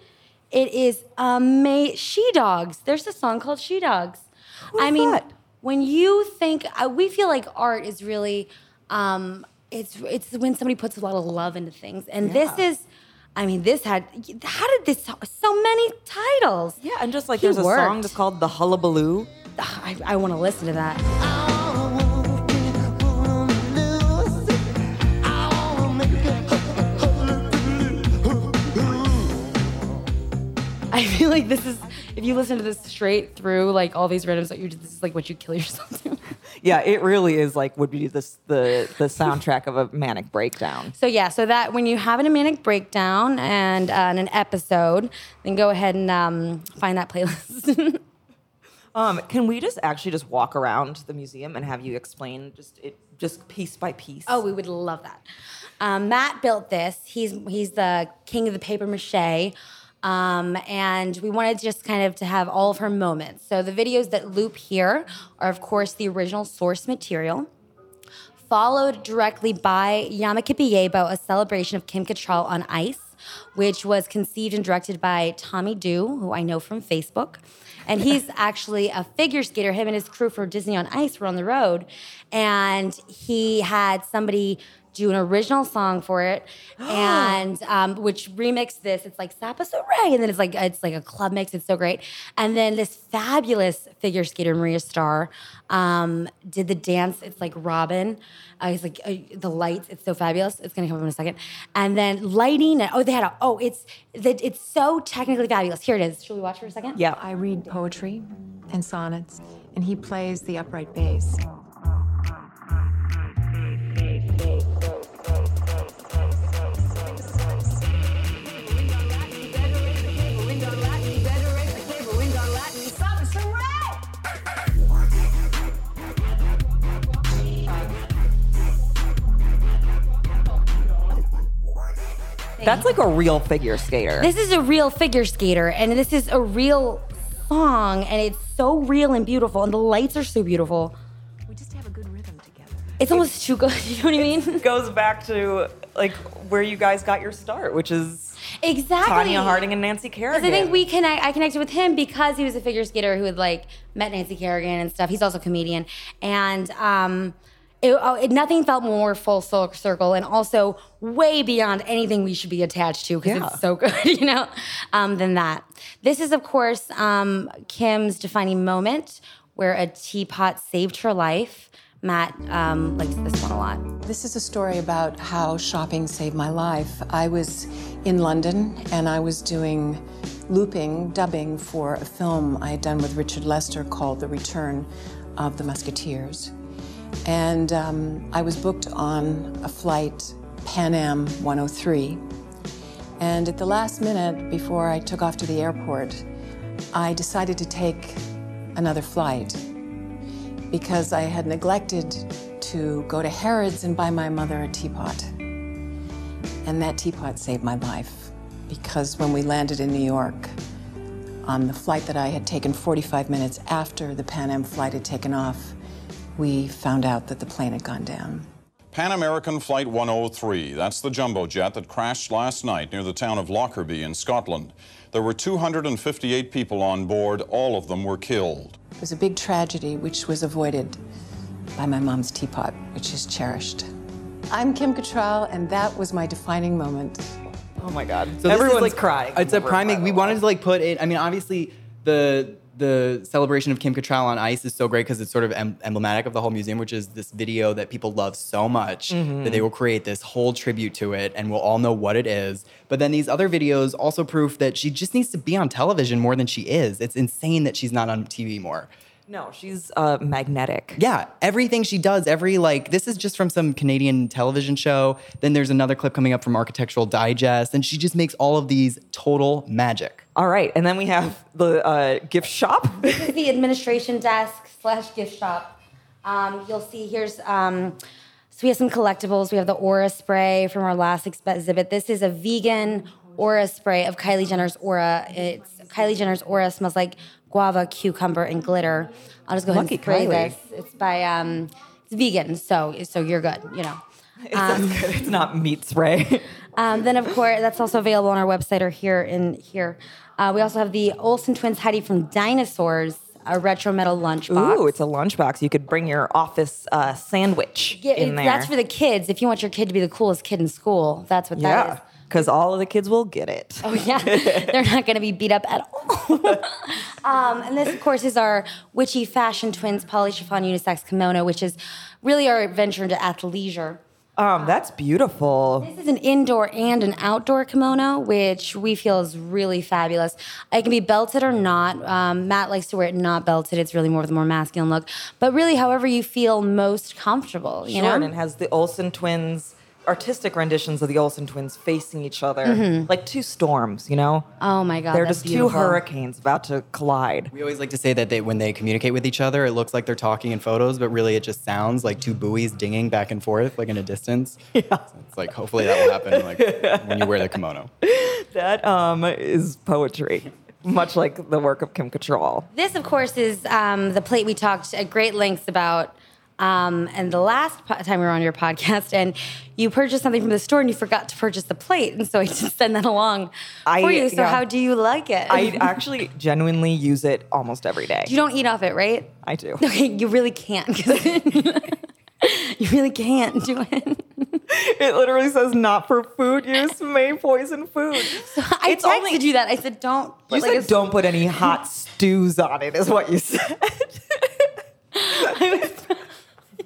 [0.50, 1.96] It is amazing.
[1.96, 2.78] She Dogs.
[2.84, 4.20] There's a song called She Dogs.
[4.78, 5.18] I mean,
[5.62, 8.48] when you think, uh, we feel like art is really,
[8.90, 12.06] um, it's, it's when somebody puts a lot of love into things.
[12.08, 12.80] And this is,
[13.34, 14.04] I mean, this had,
[14.44, 16.78] how did this, so many titles?
[16.82, 19.26] Yeah, and just like He there's a song that's called The Hullabaloo.
[19.59, 21.00] I, I want to listen to that.
[30.92, 31.78] I feel like this is
[32.16, 35.02] if you listen to this straight through, like all these rhythms that you this is
[35.02, 36.16] like what you kill yourself to.
[36.62, 40.92] Yeah, it really is like would be this the the soundtrack of a manic breakdown.
[40.96, 45.11] So yeah, so that when you have a manic breakdown and, uh, and an episode,
[45.42, 48.00] then go ahead and um, find that playlist.
[48.97, 52.78] Um, can we just actually just walk around the museum and have you explain just
[52.82, 54.24] it just piece by piece?
[54.26, 55.20] Oh, we would love that.
[55.80, 57.01] Um, Matt built this.
[57.05, 59.53] He's he's the king of the paper mache.
[60.03, 63.47] Um, and we wanted just kind of to have all of her moments.
[63.47, 65.05] So the videos that loop here
[65.40, 67.49] are, of course, the original source material,
[68.49, 73.01] followed directly by Yamakipi a celebration of Kim Cattrall on ice,
[73.55, 77.36] which was conceived and directed by Tommy Dew, who I know from Facebook.
[77.87, 79.72] And he's actually a figure skater.
[79.72, 81.87] Him and his crew for Disney on Ice were on the road.
[82.32, 84.59] And he had somebody
[84.97, 86.47] do an original song for it,
[86.78, 89.05] and um, which remixed this.
[89.05, 91.55] It's like Sapa So Ray, and then it's like it's like a club mix.
[91.55, 92.01] It's so great.
[92.36, 95.30] And then this fabulous figure skater Maria Starr
[95.70, 97.22] um, did the dance.
[97.22, 98.18] It's like Robin.
[98.62, 99.88] Uh, it's like uh, the lights.
[99.90, 100.61] It's so fabulous.
[100.61, 101.36] It's gonna come up in a second.
[101.74, 102.80] And then lighting.
[102.80, 103.34] And, oh, they had a.
[103.40, 103.84] Oh, it's
[104.14, 104.42] that.
[104.42, 105.82] It's so technically fabulous.
[105.82, 106.24] Here it is.
[106.24, 106.99] Should we watch for a second?
[106.99, 107.14] Yeah.
[107.20, 108.22] I read poetry
[108.72, 109.40] and sonnets,
[109.74, 111.36] and he plays the upright bass.
[132.66, 134.20] That's like a real figure skater.
[134.20, 137.00] This is a real figure skater, and this is a real
[137.48, 140.96] song, and it's so real and beautiful, and the lights are so beautiful.
[141.48, 142.72] We just have a good rhythm together.
[142.98, 143.70] It's almost too good.
[143.86, 144.40] You know what I mean?
[144.56, 146.14] It goes back to like
[146.50, 149.32] where you guys got your start, which is Exactly.
[149.32, 150.42] Tonya Harding and Nancy Kerrigan.
[150.42, 151.22] Because I think we connect.
[151.24, 154.34] I connected with him because he was a figure skater who had like met Nancy
[154.34, 155.08] Kerrigan and stuff.
[155.08, 155.86] He's also a comedian,
[156.20, 157.34] and um,
[157.83, 162.51] it, oh, it, nothing felt more full circle, and also way beyond anything we should
[162.51, 163.47] be attached to because Yeah.
[163.49, 164.49] it's so good, you know.
[164.93, 165.62] Um, than that,
[166.03, 169.20] this is of course um, Kim's defining moment
[169.55, 171.70] where a teapot saved her life.
[172.03, 174.03] Matt um, likes this one a lot.
[174.03, 177.03] This is a story about how shopping saved my life.
[177.11, 177.64] I was
[178.05, 180.01] in London and I was doing
[180.49, 184.87] looping, dubbing for a film I had done with Richard Lester called The Return
[185.39, 186.53] of the Musketeers.
[187.24, 192.18] And um, I was booked on a flight, Pan Am 103.
[193.20, 196.22] And at the last minute, before I took off to the airport,
[196.92, 198.14] I decided to take
[198.76, 199.56] another flight
[200.70, 202.14] because I had neglected
[202.60, 205.22] to go to Harrods and buy my mother a teapot.
[206.66, 208.30] And that teapot saved my life
[208.68, 210.48] because when we landed in New York,
[211.46, 215.04] on the flight that I had taken 45 minutes after the Pan Am flight had
[215.04, 215.74] taken off,
[216.39, 218.47] we found out that the plane had gone down.
[218.93, 220.72] Pan American Flight 103.
[220.72, 224.72] That's the jumbo jet that crashed last night near the town of Lockerbie in Scotland.
[225.12, 227.43] There were 258 people on board.
[227.43, 228.78] All of them were killed.
[228.93, 230.97] It was a big tragedy which was avoided
[231.76, 233.84] by my mom's teapot, which is cherished.
[234.51, 237.20] I'm Kim Cattrall, and that was my defining moment.
[237.82, 238.28] Oh my God.
[238.28, 239.34] So this is, Everyone's like, crying.
[239.37, 240.03] It's a over it, prime.
[240.03, 241.01] We wanted to like put it.
[241.01, 241.72] I mean, obviously
[242.05, 245.53] the the celebration of Kim Cattrall on ice is so great because it's sort of
[245.53, 249.11] em- emblematic of the whole museum, which is this video that people love so much
[249.12, 249.45] Mhm.
[249.45, 252.27] that they will create this whole tribute to it, and we'll all know what it
[252.27, 252.64] is.
[252.89, 256.18] But then these other videos also proof that she just needs to be on television
[256.20, 257.01] more than she is.
[257.01, 258.89] It's insane that she's not on TV more.
[259.29, 260.95] No, she's uh, magnetic.
[260.99, 265.18] Yeah, everything she does, every like, this is just from some Canadian television show.
[265.41, 268.68] Then there's another clip coming up from Architectural Digest, and she just makes all of
[268.68, 270.22] these total magic.
[270.37, 272.87] All right, and then we have the uh, gift shop.
[273.03, 275.81] This is the administration desk slash gift shop.
[276.24, 277.97] Um, you'll see here's um,
[278.57, 279.53] so we have some collectibles.
[279.53, 281.91] We have the Aura spray from our last exhibit.
[281.91, 283.05] This is a vegan
[283.37, 285.27] Aura spray of Kylie Jenner's Aura.
[285.29, 287.16] It's Kylie Jenner's Aura smells like
[287.51, 289.11] guava, cucumber, and glitter.
[289.49, 290.28] I'll just go ahead and spray Kylie.
[290.30, 290.57] this.
[290.72, 291.68] It's by um,
[292.05, 293.61] it's vegan, so so you're good.
[293.74, 294.01] You know.
[294.53, 295.14] Um, It's, good.
[295.16, 296.42] it's not meat spray.
[296.76, 299.97] um, then, of course, that's also available on our website or here in here.
[300.38, 304.76] Uh, we also have the Olsen twins Heidi from Dinosaurs, a retro metal lunchbox.
[304.78, 305.62] Ooh, it's a lunchbox.
[305.62, 308.44] You could bring your office uh, sandwich Yeah, in it- there.
[308.44, 309.30] that's for the kids.
[309.30, 311.86] If you want your kid to be the coolest kid in school, that's what that
[311.86, 311.94] is.
[311.94, 313.81] yeah, because all of the kids will get it.
[313.85, 316.33] Oh yeah, they're not going to be beat up at all.
[317.24, 321.62] um, and this, of course, is our witchy fashion twins poly chiffon unisex kimono, which
[321.62, 321.77] is
[322.22, 323.99] really our venture into athleisure.
[324.39, 325.81] Um, that's beautiful.
[325.81, 330.37] This is an indoor and an outdoor kimono, which we feel is really fabulous.
[330.70, 332.05] It can be belted or not.
[332.05, 333.79] Um, Matt likes to wear it not belted.
[333.79, 335.09] It's really more of the more masculine look.
[335.39, 338.14] But really, however you feel most comfortable, you sure, know.
[338.14, 339.74] and it has the Olsen twins
[340.07, 343.09] artistic renditions of the Olsen twins facing each other Mhm.
[343.09, 344.09] like two storms.
[344.11, 344.44] You know.
[344.61, 345.70] Oh my god, They're that's just beautiful.
[345.70, 347.50] two hurricanes about to collide.
[347.52, 349.92] We always like to say that they, when they communicate with each other, it looks
[349.94, 353.30] like they're talking in photos, but really it just sounds like two buoys dinging back
[353.30, 354.57] and forth, like in a distance.
[354.74, 354.82] Yeah.
[355.28, 357.90] it's like hopefully that will happen like when you wear the kimono.
[358.52, 360.50] That um is poetry,
[360.84, 362.64] much like the work of Kim Cattrall.
[362.74, 366.14] This, of course, is um, the plate we talked at great lengths about.
[366.59, 369.34] Um, and the last po- time we were on your podcast, and
[369.76, 372.40] you purchased something from the store and you forgot to purchase the plate, and so
[372.40, 373.50] I just send that along
[373.86, 374.28] I- for you.
[374.30, 374.48] So yeah.
[374.48, 375.46] how do you like it?
[375.50, 378.24] I actually genuinely use it almost every day.
[378.28, 379.28] you don't eat off it, right?
[379.44, 379.72] I do.
[379.74, 380.88] Okay, you really can't.
[382.78, 384.22] you really can't do it.
[385.00, 388.16] It literally says not for food use, may poison food.
[388.16, 389.68] So I texted you to do that.
[389.68, 390.34] I said don't.
[390.50, 393.78] You like, said don't put any hot stews on it, is what you said.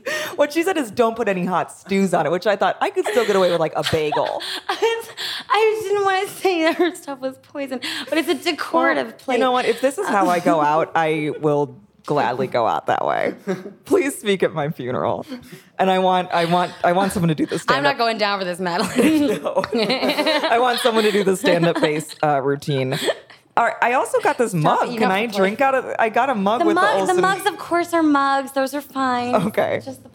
[0.37, 2.91] what she said is don't put any hot stews on it, which I thought I
[2.91, 4.43] could still get away with like a bagel.
[4.69, 9.19] I just didn't want to say that her stuff was poison, but it's a decorative
[9.19, 9.37] plate.
[9.37, 9.65] You know what?
[9.65, 11.77] If this is how I go out, I will
[12.07, 13.35] gladly go out that way.
[13.85, 15.27] Please speak at my funeral.
[15.79, 18.19] And I want I want I want someone to do the stand I'm not going
[18.19, 19.43] down for this, Madeline.
[19.43, 19.65] No.
[19.75, 22.99] I want someone to do the stand-up face uh, routine.
[23.61, 24.91] All right, I also got this mug.
[24.91, 25.95] you Can I for drink out of?
[25.99, 27.17] I got a mug the, with the mug, Olsen.
[27.17, 28.53] the mugs, of course, are mugs.
[28.53, 29.35] Those are fine.
[29.35, 29.83] Okay.
[29.85, 30.09] Just the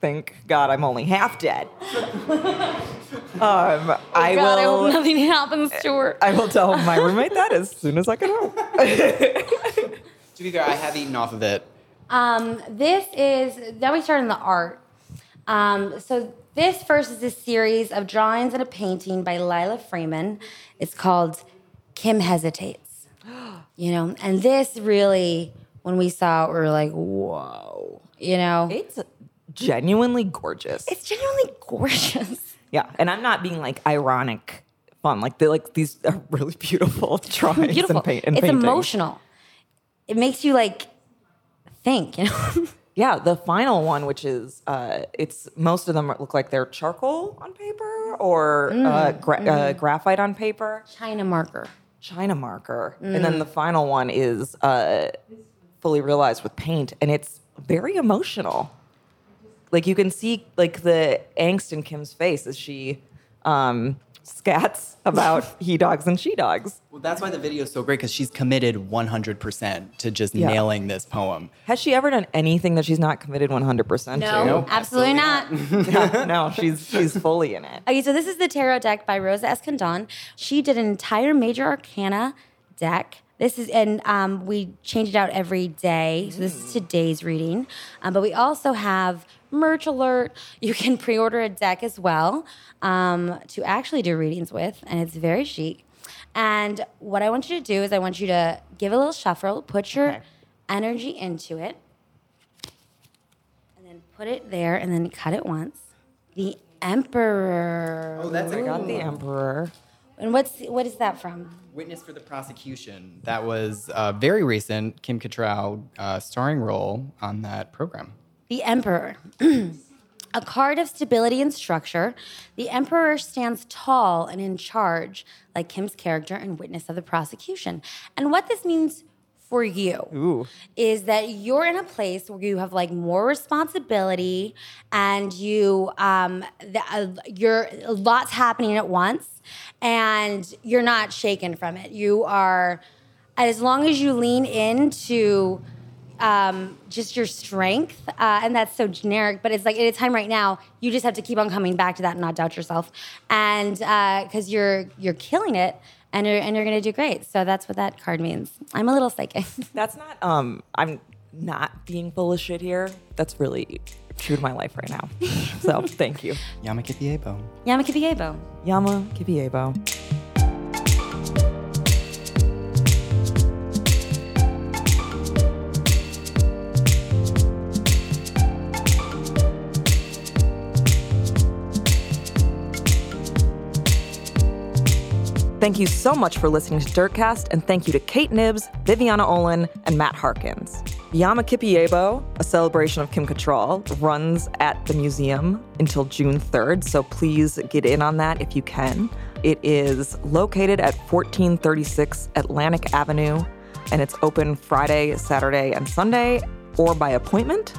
[0.00, 1.68] Thank God I'm only half dead.
[1.94, 2.28] um,
[3.40, 4.84] Oh I God, I will.
[4.86, 6.18] hope nothing happens to her.
[6.20, 8.52] I will tell my roommate that as soon as I get home.
[10.34, 11.64] To be fair, I have eaten off of it.
[12.10, 14.80] Um, this is now we start in the art.
[15.46, 20.40] Um, so this first is a series of drawings and a painting by Lila Freeman.
[20.80, 21.44] It's called
[21.94, 23.06] Kim Hesitates.
[23.76, 28.00] You know, and this really, when we saw it, we were like, whoa.
[28.18, 28.98] You know, it's
[29.52, 30.84] genuinely gorgeous.
[30.88, 32.40] It's genuinely gorgeous.
[32.70, 34.64] Yeah, and I'm not being like ironic
[35.00, 35.20] fun.
[35.20, 37.98] Like they like these are really beautiful drawings Beautiful.
[37.98, 38.64] and paint and it's paintings.
[38.64, 39.20] emotional.
[40.08, 40.88] It makes you like
[41.84, 42.18] think.
[42.18, 42.66] You know.
[42.96, 47.36] Yeah, the final one, which is uh, it's most of them look like they're charcoal
[47.40, 48.74] on paper or uh,
[49.12, 49.76] Mm, gra- uh, mm.
[49.76, 50.82] graphite on paper.
[50.98, 51.66] China marker.
[52.04, 53.38] China marker, and then Mm.
[53.38, 55.08] the final one is uh,
[55.80, 58.70] fully realized with paint, and it's very emotional.
[59.72, 63.00] Like you can see like the angst in Kim's face as she
[63.44, 66.80] um, scats about he dogs and she dogs.
[66.90, 70.48] Well, that's why the video is so great because she's committed 100% to just Yeah.
[70.48, 71.50] nailing this poem.
[71.66, 74.18] Has she ever done anything that she's not committed 100% to?
[74.20, 74.72] No, to?
[74.72, 75.46] absolutely not.
[75.94, 77.82] Yeah, no, she's she's fully in it.
[77.86, 80.06] Okay, so this is the tarot deck by Rosa Escandon.
[80.36, 82.34] She did an entire major arcana
[82.76, 83.18] deck.
[83.38, 86.30] This is, and um, we change it out every day.
[86.32, 87.66] So this is today's reading.
[88.02, 90.32] Um, but we also have merch alert.
[90.60, 92.46] You can pre-order a deck as well
[92.82, 95.84] um, to actually do readings with, and it's very chic.
[96.34, 99.12] And what I want you to do is I want you to give a little
[99.12, 100.20] shuffle, put your
[100.68, 101.76] energy into it,
[103.76, 105.78] and then put it there, and then cut it once.
[106.34, 108.20] The Emperor.
[108.22, 109.72] Oh, that's I got the Emperor.
[110.18, 111.50] And what's what is that from?
[111.72, 113.20] Witness for the prosecution.
[113.24, 115.02] That was uh, very recent.
[115.02, 118.12] Kim Cattrall uh, starring role on that program.
[118.54, 119.16] The Emperor.
[119.40, 122.14] A card of stability and structure,
[122.54, 125.26] the Emperor stands tall and in charge,
[125.56, 127.82] like Kim's character and witness of the prosecution.
[128.16, 129.02] And what this means
[129.48, 130.46] for you Ooh.
[130.76, 134.54] is that you're in a place where you have like more responsibility
[134.92, 139.42] and you um the, uh, you're lots happening at once
[139.82, 142.80] and you're not shaken from it you are
[143.36, 145.60] as long as you lean into
[146.20, 149.42] um, just your strength, uh, and that's so generic.
[149.42, 151.76] But it's like at a time right now, you just have to keep on coming
[151.76, 152.90] back to that and not doubt yourself,
[153.30, 155.76] and because you're you're killing it,
[156.12, 157.24] and you're and you're gonna do great.
[157.26, 158.52] So that's what that card means.
[158.72, 159.44] I'm a little psychic.
[159.74, 160.16] That's not.
[160.22, 161.00] Um, I'm
[161.32, 162.88] not being full of shit here.
[163.16, 163.80] That's really
[164.18, 165.08] true to my life right now.
[165.60, 166.34] So thank you.
[166.62, 167.40] Yama Kipiebo.
[167.66, 168.38] Yama Kipiebo.
[168.64, 169.93] Yama Kipiebo.
[185.64, 189.26] Thank you so much for listening to Dirtcast, and thank you to Kate Knibbs, Viviana
[189.26, 190.82] Olen, and Matt Harkins.
[191.12, 197.02] Yama Kipiebo, a celebration of Kim Cattrall, runs at the museum until June 3rd, so
[197.04, 199.08] please get in on that if you can.
[199.42, 203.42] It is located at 1436 Atlantic Avenue,
[203.90, 206.42] and it's open Friday, Saturday, and Sunday,
[206.76, 207.72] or by appointment.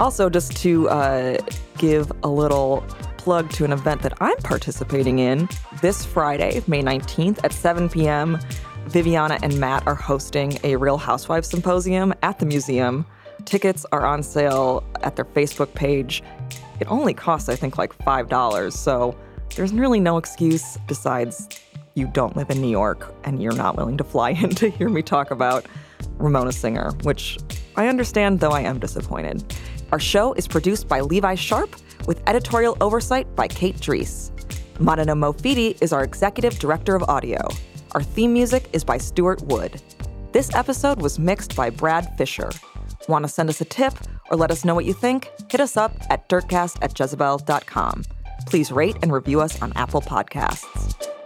[0.00, 1.36] Also, just to uh,
[1.76, 2.82] give a little
[3.18, 5.48] plug to an event that I'm participating in
[5.82, 8.38] this Friday, May 19th at 7 p.m.
[8.86, 13.04] Viviana and Matt are hosting a Real Housewives symposium at the museum.
[13.44, 16.22] Tickets are on sale at their Facebook page.
[16.80, 18.72] It only costs, I think, like $5.
[18.72, 19.16] So
[19.56, 21.48] there's really no excuse besides
[21.94, 24.88] you don't live in New York and you're not willing to fly in to hear
[24.88, 25.66] me talk about
[26.18, 27.38] Ramona Singer, which
[27.76, 29.44] I understand, though I am disappointed.
[29.92, 31.74] Our show is produced by Levi Sharpe
[32.06, 34.32] with editorial oversight by Kate Dries.
[34.78, 37.48] Mandana Mofidi is our executive director of audio.
[37.92, 39.80] Our theme music is by Stuart Wood.
[40.32, 42.50] This episode was mixed by Brad Fisher.
[43.08, 43.94] Want to send us a tip
[44.30, 45.30] or let us know what you think?
[45.50, 48.04] Hit us up at dirtcast at jezebel.com.
[48.46, 51.17] Please rate and review us on Apple Podcasts.